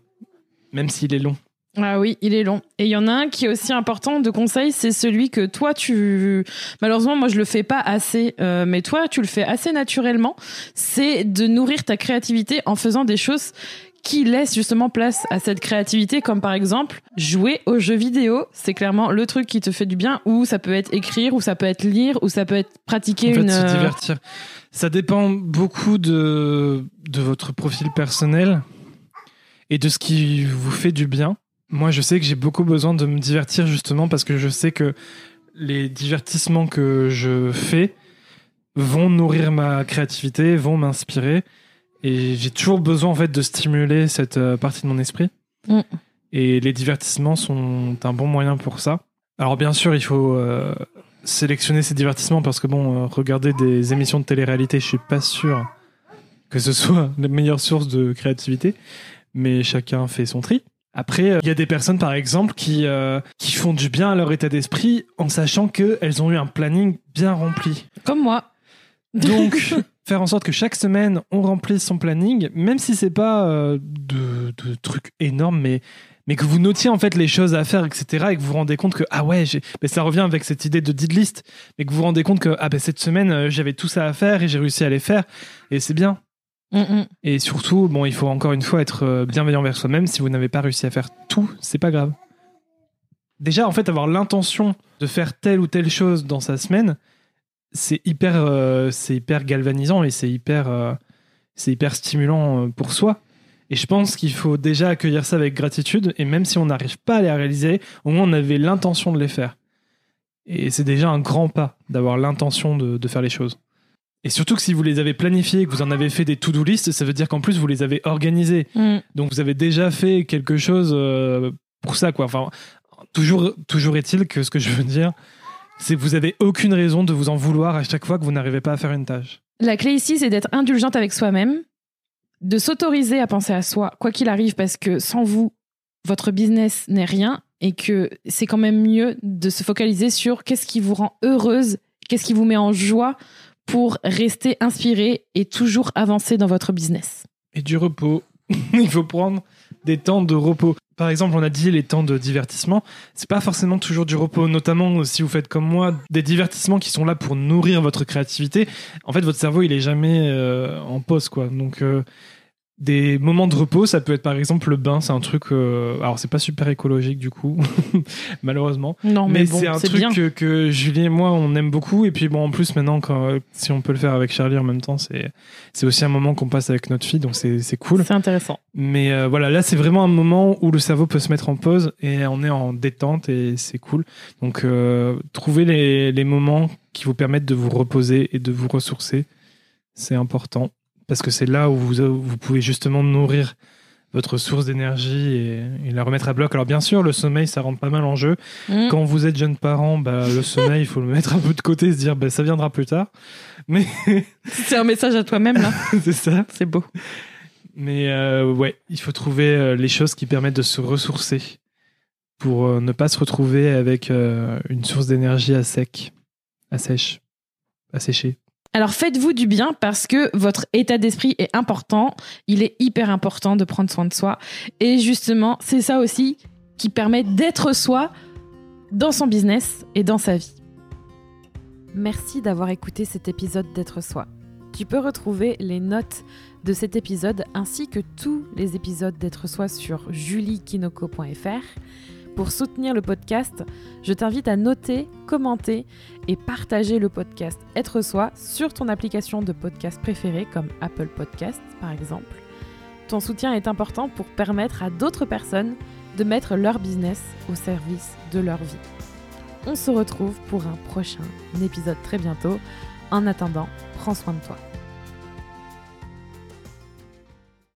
même 0.72 0.89
s'il 0.89 1.13
est 1.13 1.20
long. 1.20 1.36
Ah 1.77 1.99
oui, 1.99 2.17
il 2.21 2.33
est 2.33 2.43
long. 2.43 2.61
Et 2.79 2.85
il 2.85 2.89
y 2.89 2.95
en 2.95 3.07
a 3.07 3.11
un 3.11 3.29
qui 3.29 3.45
est 3.45 3.49
aussi 3.49 3.71
important 3.71 4.19
de 4.19 4.29
conseil, 4.29 4.71
c'est 4.71 4.91
celui 4.91 5.29
que 5.29 5.45
toi, 5.45 5.73
tu... 5.73 6.43
Malheureusement, 6.81 7.15
moi, 7.15 7.27
je 7.27 7.37
le 7.37 7.45
fais 7.45 7.63
pas 7.63 7.79
assez, 7.79 8.35
euh, 8.39 8.65
mais 8.67 8.81
toi, 8.81 9.07
tu 9.07 9.21
le 9.21 9.27
fais 9.27 9.43
assez 9.43 9.71
naturellement. 9.71 10.35
C'est 10.73 11.23
de 11.23 11.47
nourrir 11.47 11.83
ta 11.83 11.97
créativité 11.97 12.61
en 12.65 12.75
faisant 12.75 13.05
des 13.05 13.17
choses 13.17 13.51
qui 14.03 14.23
laissent 14.23 14.55
justement 14.55 14.89
place 14.89 15.27
à 15.31 15.39
cette 15.39 15.59
créativité, 15.59 16.21
comme 16.21 16.39
par 16.39 16.53
exemple 16.53 17.01
jouer 17.17 17.59
aux 17.65 17.77
jeux 17.77 17.95
vidéo. 17.95 18.45
C'est 18.53 18.73
clairement 18.73 19.11
le 19.11 19.25
truc 19.25 19.47
qui 19.47 19.59
te 19.59 19.71
fait 19.71 19.85
du 19.85 19.97
bien, 19.97 20.21
ou 20.25 20.45
ça 20.45 20.59
peut 20.59 20.73
être 20.73 20.93
écrire, 20.93 21.33
ou 21.33 21.41
ça 21.41 21.55
peut 21.55 21.65
être 21.65 21.83
lire, 21.83 22.17
ou 22.21 22.29
ça 22.29 22.45
peut 22.45 22.55
être 22.55 22.71
pratiquer 22.85 23.31
En 23.31 23.33
fait, 23.33 23.41
une... 23.41 23.49
se 23.49 23.65
euh, 23.65 23.73
divertir. 23.73 24.17
Ça 24.71 24.89
dépend 24.89 25.29
beaucoup 25.29 25.97
de, 25.97 26.85
de 27.09 27.21
votre 27.21 27.51
profil 27.51 27.87
personnel 27.95 28.61
et 29.69 29.77
de 29.77 29.89
ce 29.89 29.99
qui 29.99 30.45
vous 30.45 30.71
fait 30.71 30.93
du 30.93 31.07
bien. 31.07 31.35
Moi, 31.69 31.91
je 31.91 32.01
sais 32.01 32.19
que 32.19 32.25
j'ai 32.25 32.36
beaucoup 32.36 32.63
besoin 32.63 32.93
de 32.93 33.06
me 33.06 33.19
divertir 33.19 33.67
justement 33.67 34.08
parce 34.08 34.23
que 34.23 34.38
je 34.38 34.47
sais 34.47 34.71
que 34.71 34.93
les 35.53 35.89
divertissements 35.89 36.67
que 36.67 37.10
je 37.10 37.51
fais 37.51 37.93
vont 38.75 39.10
nourrir 39.10 39.51
ma 39.51 39.84
créativité, 39.84 40.56
vont 40.56 40.77
m'inspirer. 40.77 41.43
Et 42.03 42.36
j'ai 42.36 42.51
toujours 42.51 42.80
besoin 42.80 43.10
en 43.10 43.15
fait 43.15 43.32
de 43.32 43.41
stimuler 43.41 44.08
cette 44.08 44.38
euh, 44.38 44.56
partie 44.56 44.84
de 44.84 44.88
mon 44.88 44.99
esprit. 44.99 45.30
Mm. 45.67 45.82
Et 46.32 46.60
les 46.60 46.73
divertissements 46.73 47.36
sont 47.36 47.97
un 48.03 48.13
bon 48.13 48.27
moyen 48.27 48.56
pour 48.56 48.80
ça. 48.80 48.99
Alors 49.39 49.58
bien 49.58 49.73
sûr, 49.73 49.95
il 49.95 50.03
faut 50.03 50.36
euh, 50.36 50.75
sélectionner 51.23 51.82
ces 51.82 51.95
divertissements 51.95 52.41
parce 52.41 52.60
que 52.60 52.67
bon, 52.67 53.03
euh, 53.03 53.06
regarder 53.08 53.51
des 53.53 53.93
émissions 53.93 54.19
de 54.19 54.25
télé-réalité, 54.25 54.80
je 54.80 54.86
suis 54.86 54.99
pas 55.10 55.21
sûr 55.21 55.67
que 56.49 56.60
ce 56.60 56.71
soit 56.71 57.12
la 57.17 57.27
meilleure 57.27 57.60
source 57.60 57.88
de 57.88 58.13
créativité, 58.13 58.75
mais 59.34 59.63
chacun 59.63 60.08
fait 60.08 60.25
son 60.25 60.41
tri. 60.41 60.63
Après, 60.97 61.29
euh, 61.29 61.39
il 61.43 61.47
y 61.47 61.51
a 61.51 61.53
des 61.53 61.67
personnes, 61.67 61.99
par 61.99 62.13
exemple, 62.13 62.55
qui, 62.55 62.88
euh, 62.88 63.21
qui 63.38 63.51
font 63.51 63.71
du 63.71 63.89
bien 63.89 64.10
à 64.10 64.15
leur 64.15 64.31
état 64.31 64.49
d'esprit 64.49 65.05
en 65.19 65.29
sachant 65.29 65.67
qu'elles 65.67 66.23
ont 66.23 66.31
eu 66.31 66.38
un 66.38 66.47
planning 66.47 66.97
bien 67.13 67.33
rempli. 67.33 67.86
Comme 68.03 68.23
moi. 68.23 68.51
Donc, 69.13 69.75
faire 70.07 70.23
en 70.23 70.25
sorte 70.25 70.43
que 70.43 70.51
chaque 70.51 70.73
semaine, 70.73 71.21
on 71.29 71.43
remplisse 71.43 71.86
son 71.86 71.99
planning, 71.99 72.49
même 72.55 72.79
si 72.79 72.95
c'est 72.95 73.12
pas 73.12 73.47
euh, 73.47 73.77
de, 73.79 74.55
de 74.57 74.73
trucs 74.73 75.12
énormes, 75.19 75.62
mais, 75.62 75.81
mais 76.25 76.36
que 76.36 76.45
vous 76.45 76.57
notiez 76.57 76.89
en 76.89 76.97
fait 76.97 77.13
les 77.13 77.27
choses 77.27 77.53
à 77.53 77.63
faire, 77.63 77.86
etc. 77.86 78.29
Et 78.31 78.36
que 78.36 78.41
vous 78.41 78.47
vous 78.47 78.53
rendez 78.53 78.75
compte 78.75 78.95
que, 78.95 79.03
ah 79.12 79.23
ouais, 79.23 79.43
mais 79.83 79.88
ça 79.88 80.01
revient 80.01 80.21
avec 80.21 80.43
cette 80.45 80.65
idée 80.65 80.81
de 80.81 80.91
dead 80.91 81.13
list, 81.13 81.43
mais 81.77 81.86
que 81.86 81.91
vous 81.91 81.97
vous 81.97 82.05
rendez 82.05 82.23
compte 82.23 82.39
que, 82.39 82.55
ah 82.57 82.69
ben 82.69 82.79
cette 82.79 82.99
semaine, 82.99 83.49
j'avais 83.49 83.73
tout 83.73 83.88
ça 83.88 84.07
à 84.07 84.13
faire 84.13 84.41
et 84.41 84.47
j'ai 84.47 84.57
réussi 84.57 84.83
à 84.83 84.89
les 84.89 84.99
faire. 84.99 85.25
Et 85.69 85.79
c'est 85.79 85.93
bien. 85.93 86.17
Mm, 86.71 86.80
mm. 86.80 87.06
Et 87.23 87.39
surtout, 87.39 87.88
bon, 87.88 88.06
il 88.06 88.13
faut 88.13 88.27
encore 88.27 88.53
une 88.53 88.62
fois 88.62 88.82
être 88.82 89.03
euh, 89.03 89.25
bienveillant 89.25 89.62
vers 89.62 89.77
soi-même. 89.77 90.08
Si 90.08 90.21
vous 90.21 90.30
n'avez 90.30 90.49
pas 90.49 90.62
réussi 90.62 90.86
à 90.86 90.91
faire 90.91 91.10
tout, 91.27 91.49
c'est 91.62 91.77
pas 91.77 91.91
grave. 91.91 92.12
Déjà, 93.39 93.67
en 93.67 93.71
fait, 93.71 93.88
avoir 93.88 94.08
l'intention 94.08 94.75
de 94.99 95.08
faire 95.08 95.39
telle 95.39 95.60
ou 95.60 95.67
telle 95.67 95.89
chose 95.89 96.25
dans 96.25 96.39
sa 96.39 96.58
semaine, 96.58 96.97
c'est 97.71 98.01
hyper, 98.06 98.36
euh, 98.36 98.89
hyper 99.10 99.43
galvanisant 99.43 100.03
et 100.03 100.10
c'est 100.10 100.30
hyper, 100.30 100.67
euh, 100.67 100.93
hyper 101.67 101.95
stimulant 101.95 102.71
pour 102.71 102.91
soi. 102.91 103.21
Et 103.69 103.75
je 103.75 103.86
pense 103.86 104.15
qu'il 104.15 104.32
faut 104.32 104.58
déjà 104.58 104.89
accueillir 104.89 105.25
ça 105.25 105.36
avec 105.36 105.53
gratitude. 105.53 106.13
Et 106.17 106.25
même 106.25 106.45
si 106.45 106.58
on 106.58 106.65
n'arrive 106.65 106.97
pas 106.97 107.17
à 107.17 107.21
les 107.21 107.32
réaliser, 107.32 107.82
au 108.06 108.12
moins 108.12 108.23
on 108.23 108.34
avait 108.34 108.58
l'intention 108.58 109.12
de 109.12 109.19
les 109.19 109.27
faire. 109.27 109.58
Et 110.45 110.69
c'est 110.69 110.86
déjà 110.86 111.10
un 111.10 111.19
grand 111.19 111.49
pas 111.49 111.77
d'avoir 111.89 112.17
l'intention 112.17 112.77
de 112.77 113.08
faire 113.10 113.21
les 113.21 113.30
choses. 113.30 113.60
Et 114.27 114.29
surtout 114.29 114.55
que 114.55 114.61
si 114.61 114.73
vous 114.73 114.83
les 114.83 114.99
avez 114.99 115.13
planifiées, 115.13 115.65
que 115.65 115.71
vous 115.71 115.81
en 115.81 115.89
avez 115.89 116.09
fait 116.09 116.25
des 116.25 116.35
to-do 116.35 116.65
list, 116.65 116.91
ça 116.91 117.05
veut 117.05 117.13
dire 117.13 117.29
qu'en 117.29 117.39
plus 117.39 117.57
vous 117.59 117.65
les 117.65 117.81
avez 117.81 118.01
organisées. 118.03 118.67
Mm. 118.75 118.97
Donc 119.15 119.31
vous 119.31 119.39
avez 119.39 119.53
déjà 119.53 119.89
fait 119.89 120.25
quelque 120.25 120.57
chose 120.57 120.91
euh, 120.93 121.51
pour 121.81 121.95
ça, 121.95 122.11
quoi. 122.11 122.25
Enfin, 122.25 122.49
toujours, 123.13 123.53
toujours 123.69 123.95
est-il 123.95 124.27
que 124.27 124.43
ce 124.43 124.49
que 124.49 124.59
je 124.59 124.69
veux 124.69 124.83
dire, 124.83 125.13
c'est 125.79 125.95
que 125.95 126.01
vous 126.01 126.13
avez 126.13 126.35
aucune 126.41 126.73
raison 126.73 127.05
de 127.05 127.13
vous 127.13 127.29
en 127.29 127.37
vouloir 127.37 127.77
à 127.77 127.83
chaque 127.83 128.05
fois 128.05 128.19
que 128.19 128.25
vous 128.25 128.33
n'arrivez 128.33 128.59
pas 128.59 128.73
à 128.73 128.77
faire 128.77 128.91
une 128.91 129.05
tâche. 129.05 129.39
La 129.61 129.77
clé 129.77 129.93
ici, 129.93 130.17
c'est 130.17 130.29
d'être 130.29 130.49
indulgente 130.51 130.97
avec 130.97 131.13
soi-même, 131.13 131.61
de 132.41 132.57
s'autoriser 132.57 133.21
à 133.21 133.27
penser 133.27 133.53
à 133.53 133.61
soi, 133.61 133.93
quoi 133.97 134.11
qu'il 134.11 134.27
arrive, 134.27 134.55
parce 134.55 134.75
que 134.75 134.99
sans 134.99 135.23
vous, 135.23 135.53
votre 136.05 136.31
business 136.31 136.83
n'est 136.89 137.05
rien 137.05 137.39
et 137.61 137.71
que 137.71 138.09
c'est 138.25 138.45
quand 138.45 138.57
même 138.57 138.81
mieux 138.81 139.15
de 139.23 139.49
se 139.49 139.63
focaliser 139.63 140.09
sur 140.09 140.43
qu'est-ce 140.43 140.67
qui 140.67 140.81
vous 140.81 140.95
rend 140.95 141.17
heureuse, 141.23 141.77
qu'est-ce 142.09 142.25
qui 142.25 142.33
vous 142.33 142.43
met 142.43 142.57
en 142.57 142.73
joie 142.73 143.15
pour 143.67 143.97
rester 144.03 144.58
inspiré 144.60 145.25
et 145.36 145.45
toujours 145.45 145.91
avancer 145.93 146.38
dans 146.38 146.47
votre 146.47 146.73
business. 146.73 147.25
Et 147.53 147.62
du 147.62 147.77
repos. 147.77 148.23
Il 148.73 148.89
faut 148.89 149.03
prendre 149.03 149.43
des 149.86 149.97
temps 149.97 150.21
de 150.21 150.34
repos. 150.34 150.75
Par 150.95 151.10
exemple, 151.10 151.36
on 151.38 151.43
a 151.43 151.49
dit 151.49 151.69
les 151.69 151.84
temps 151.84 152.01
de 152.01 152.17
divertissement. 152.17 152.84
C'est 153.13 153.30
pas 153.30 153.41
forcément 153.41 153.77
toujours 153.77 154.06
du 154.06 154.15
repos, 154.15 154.47
notamment 154.47 155.03
si 155.03 155.21
vous 155.21 155.27
faites 155.27 155.47
comme 155.47 155.65
moi 155.65 155.93
des 156.10 156.23
divertissements 156.23 156.80
qui 156.80 156.89
sont 156.89 157.06
là 157.06 157.13
pour 157.13 157.36
nourrir 157.36 157.82
votre 157.82 158.03
créativité. 158.03 158.67
En 159.03 159.13
fait, 159.13 159.21
votre 159.21 159.38
cerveau, 159.38 159.62
il 159.62 159.71
est 159.71 159.80
jamais 159.80 160.27
euh, 160.27 160.82
en 160.82 160.99
pause, 161.01 161.30
quoi. 161.30 161.49
Donc, 161.49 161.84
euh, 161.84 162.03
des 162.79 163.17
moments 163.17 163.47
de 163.47 163.55
repos, 163.55 163.87
ça 163.87 164.01
peut 164.01 164.13
être 164.13 164.21
par 164.21 164.33
exemple 164.33 164.69
le 164.69 164.75
bain. 164.75 165.01
C'est 165.01 165.11
un 165.11 165.19
truc. 165.19 165.51
euh, 165.51 165.99
alors, 165.99 166.19
c'est 166.19 166.29
pas 166.29 166.37
super 166.37 166.67
écologique 166.67 167.17
du 167.17 167.31
coup, 167.31 167.57
malheureusement. 168.43 168.95
Non, 169.03 169.27
mais, 169.27 169.39
Mais, 169.39 169.45
bon, 169.45 169.59
c'est 169.59 169.67
un 169.67 169.79
truc 169.79 170.13
que, 170.13 170.29
que 170.29 170.69
Julie 170.69 171.05
et 171.05 171.09
moi 171.09 171.31
on 171.31 171.55
aime 171.55 171.71
beaucoup. 171.71 172.05
Et 172.05 172.11
puis 172.11 172.29
bon, 172.29 172.45
en 172.45 172.51
plus 172.51 172.75
maintenant, 172.75 172.99
quand, 172.99 173.39
si 173.51 173.71
on 173.71 173.81
peut 173.81 173.93
le 173.93 173.97
faire 173.97 174.13
avec 174.13 174.31
Charlie 174.31 174.57
en 174.57 174.63
même 174.63 174.81
temps, 174.81 174.97
c'est 174.97 175.31
c'est 175.73 175.87
aussi 175.87 176.05
un 176.05 176.09
moment 176.09 176.35
qu'on 176.35 176.49
passe 176.49 176.69
avec 176.69 176.89
notre 176.89 177.05
fille, 177.05 177.19
donc 177.19 177.35
c'est 177.35 177.59
c'est 177.59 177.77
cool. 177.77 178.03
C'est 178.05 178.13
intéressant. 178.13 178.59
Mais 178.75 179.11
euh, 179.11 179.27
voilà, 179.27 179.49
là 179.49 179.63
c'est 179.63 179.75
vraiment 179.75 180.03
un 180.03 180.07
moment 180.07 180.57
où 180.63 180.69
le 180.71 180.79
cerveau 180.79 181.07
peut 181.07 181.19
se 181.19 181.29
mettre 181.29 181.49
en 181.49 181.55
pause 181.55 181.93
et 181.99 182.27
on 182.27 182.43
est 182.43 182.49
en 182.49 182.73
détente 182.73 183.27
et 183.27 183.57
c'est 183.57 183.79
cool. 183.79 184.05
Donc 184.41 184.63
euh, 184.63 185.17
trouvez 185.33 185.65
les, 185.65 186.11
les 186.11 186.23
moments 186.23 186.69
qui 186.93 187.05
vous 187.05 187.15
permettent 187.15 187.45
de 187.45 187.55
vous 187.55 187.69
reposer 187.69 188.29
et 188.35 188.39
de 188.39 188.51
vous 188.51 188.67
ressourcer, 188.67 189.25
c'est 189.95 190.15
important 190.15 190.69
parce 191.08 191.22
que 191.22 191.32
c'est 191.32 191.46
là 191.46 191.70
où 191.70 191.76
vous, 191.76 192.22
vous 192.22 192.38
pouvez 192.38 192.62
justement 192.62 193.04
nourrir 193.04 193.56
votre 194.13 194.38
source 194.38 194.65
d'énergie 194.65 195.36
et, 195.36 195.63
et 195.86 195.91
la 195.91 196.04
remettre 196.04 196.30
à 196.30 196.34
bloc. 196.34 196.54
Alors 196.54 196.65
bien 196.65 196.80
sûr, 196.80 197.04
le 197.04 197.12
sommeil, 197.12 197.48
ça 197.48 197.62
rentre 197.62 197.80
pas 197.80 197.89
mal 197.89 198.04
en 198.04 198.15
jeu. 198.15 198.36
Mm. 198.70 198.88
Quand 198.89 199.04
vous 199.04 199.26
êtes 199.26 199.38
jeune 199.38 199.58
parent, 199.58 199.98
bah, 199.98 200.28
le 200.28 200.41
sommeil, 200.41 200.82
il 200.82 200.88
faut 200.88 201.02
le 201.02 201.08
mettre 201.08 201.36
un 201.36 201.39
peu 201.39 201.54
de 201.54 201.62
côté 201.62 201.88
et 201.88 201.91
se 201.91 201.98
dire, 201.98 202.15
bah, 202.15 202.30
ça 202.30 202.43
viendra 202.43 202.70
plus 202.70 202.86
tard. 202.86 203.08
Mais 203.67 203.86
C'est 204.46 204.78
un 204.78 204.84
message 204.84 205.15
à 205.15 205.24
toi-même 205.24 205.58
là. 205.58 205.72
c'est 206.02 206.13
ça. 206.13 206.46
C'est 206.54 206.65
beau. 206.65 206.84
Mais 207.76 208.10
euh, 208.10 208.52
ouais, 208.52 208.76
il 208.89 209.00
faut 209.00 209.12
trouver 209.12 209.50
euh, 209.50 209.76
les 209.76 209.88
choses 209.88 210.15
qui 210.15 210.26
permettent 210.26 210.56
de 210.56 210.63
se 210.63 210.82
ressourcer 210.82 211.60
pour 212.39 212.65
euh, 212.65 212.80
ne 212.80 212.91
pas 212.91 213.08
se 213.08 213.20
retrouver 213.20 213.70
avec 213.70 214.10
une 214.10 214.84
source 214.84 215.06
d'énergie 215.06 215.54
à 215.54 215.63
sec, 215.63 216.12
à 216.72 216.80
sèche, 216.80 217.22
à 217.93 218.00
sécher. 218.00 218.39
Alors 218.73 218.91
faites-vous 218.91 219.34
du 219.34 219.47
bien 219.47 219.73
parce 219.80 220.08
que 220.08 220.36
votre 220.36 220.65
état 220.73 220.97
d'esprit 220.97 221.36
est 221.38 221.56
important. 221.56 222.15
Il 222.47 222.62
est 222.63 222.75
hyper 222.80 223.10
important 223.10 223.56
de 223.56 223.63
prendre 223.63 223.89
soin 223.89 224.06
de 224.06 224.13
soi. 224.13 224.38
Et 224.80 224.99
justement, 224.99 225.58
c'est 225.62 225.82
ça 225.82 225.99
aussi 225.99 226.38
qui 226.77 226.89
permet 226.89 227.23
d'être 227.23 227.73
soi 227.73 228.12
dans 228.91 229.12
son 229.12 229.27
business 229.27 229.86
et 229.95 230.03
dans 230.03 230.17
sa 230.17 230.38
vie. 230.38 230.53
Merci 231.95 232.41
d'avoir 232.41 232.69
écouté 232.69 233.06
cet 233.06 233.27
épisode 233.27 233.73
d'être 233.73 234.01
soi. 234.01 234.27
Tu 234.77 234.86
peux 234.86 234.99
retrouver 234.99 235.56
les 235.60 235.80
notes 235.80 236.23
de 236.63 236.73
cet 236.73 236.95
épisode 236.95 237.45
ainsi 237.56 237.88
que 237.88 237.99
tous 238.15 238.45
les 238.56 238.75
épisodes 238.75 239.17
d'être 239.17 239.47
soi 239.47 239.67
sur 239.67 240.12
juliekinoko.fr. 240.13 241.63
Pour 242.38 242.52
soutenir 242.52 242.93
le 242.93 243.02
podcast, 243.02 243.63
je 244.04 244.13
t'invite 244.13 244.47
à 244.47 244.58
noter, 244.58 245.10
commenter 245.26 245.88
et 246.28 246.36
partager 246.36 247.00
le 247.00 247.10
podcast 247.10 247.60
Être 247.76 248.04
Soi 248.04 248.30
sur 248.36 248.76
ton 248.76 248.89
application 248.89 249.41
de 249.41 249.52
podcast 249.52 250.00
préférée 250.00 250.45
comme 250.54 250.67
Apple 250.80 251.08
Podcasts 251.08 251.60
par 251.82 251.91
exemple. 251.91 252.36
Ton 253.08 253.19
soutien 253.19 253.56
est 253.56 253.67
important 253.67 254.08
pour 254.08 254.28
permettre 254.28 254.84
à 254.84 254.91
d'autres 254.91 255.26
personnes 255.26 255.73
de 256.15 256.23
mettre 256.23 256.56
leur 256.56 256.78
business 256.78 257.23
au 257.52 257.56
service 257.56 258.13
de 258.32 258.39
leur 258.39 258.60
vie. 258.60 258.78
On 259.65 259.73
se 259.73 259.89
retrouve 259.89 260.39
pour 260.47 260.62
un 260.67 260.78
prochain 260.89 261.23
épisode 261.63 261.97
très 262.04 262.19
bientôt. 262.19 262.60
En 263.10 263.26
attendant, 263.26 263.67
prends 263.97 264.13
soin 264.13 264.34
de 264.34 264.45
toi. 264.45 264.58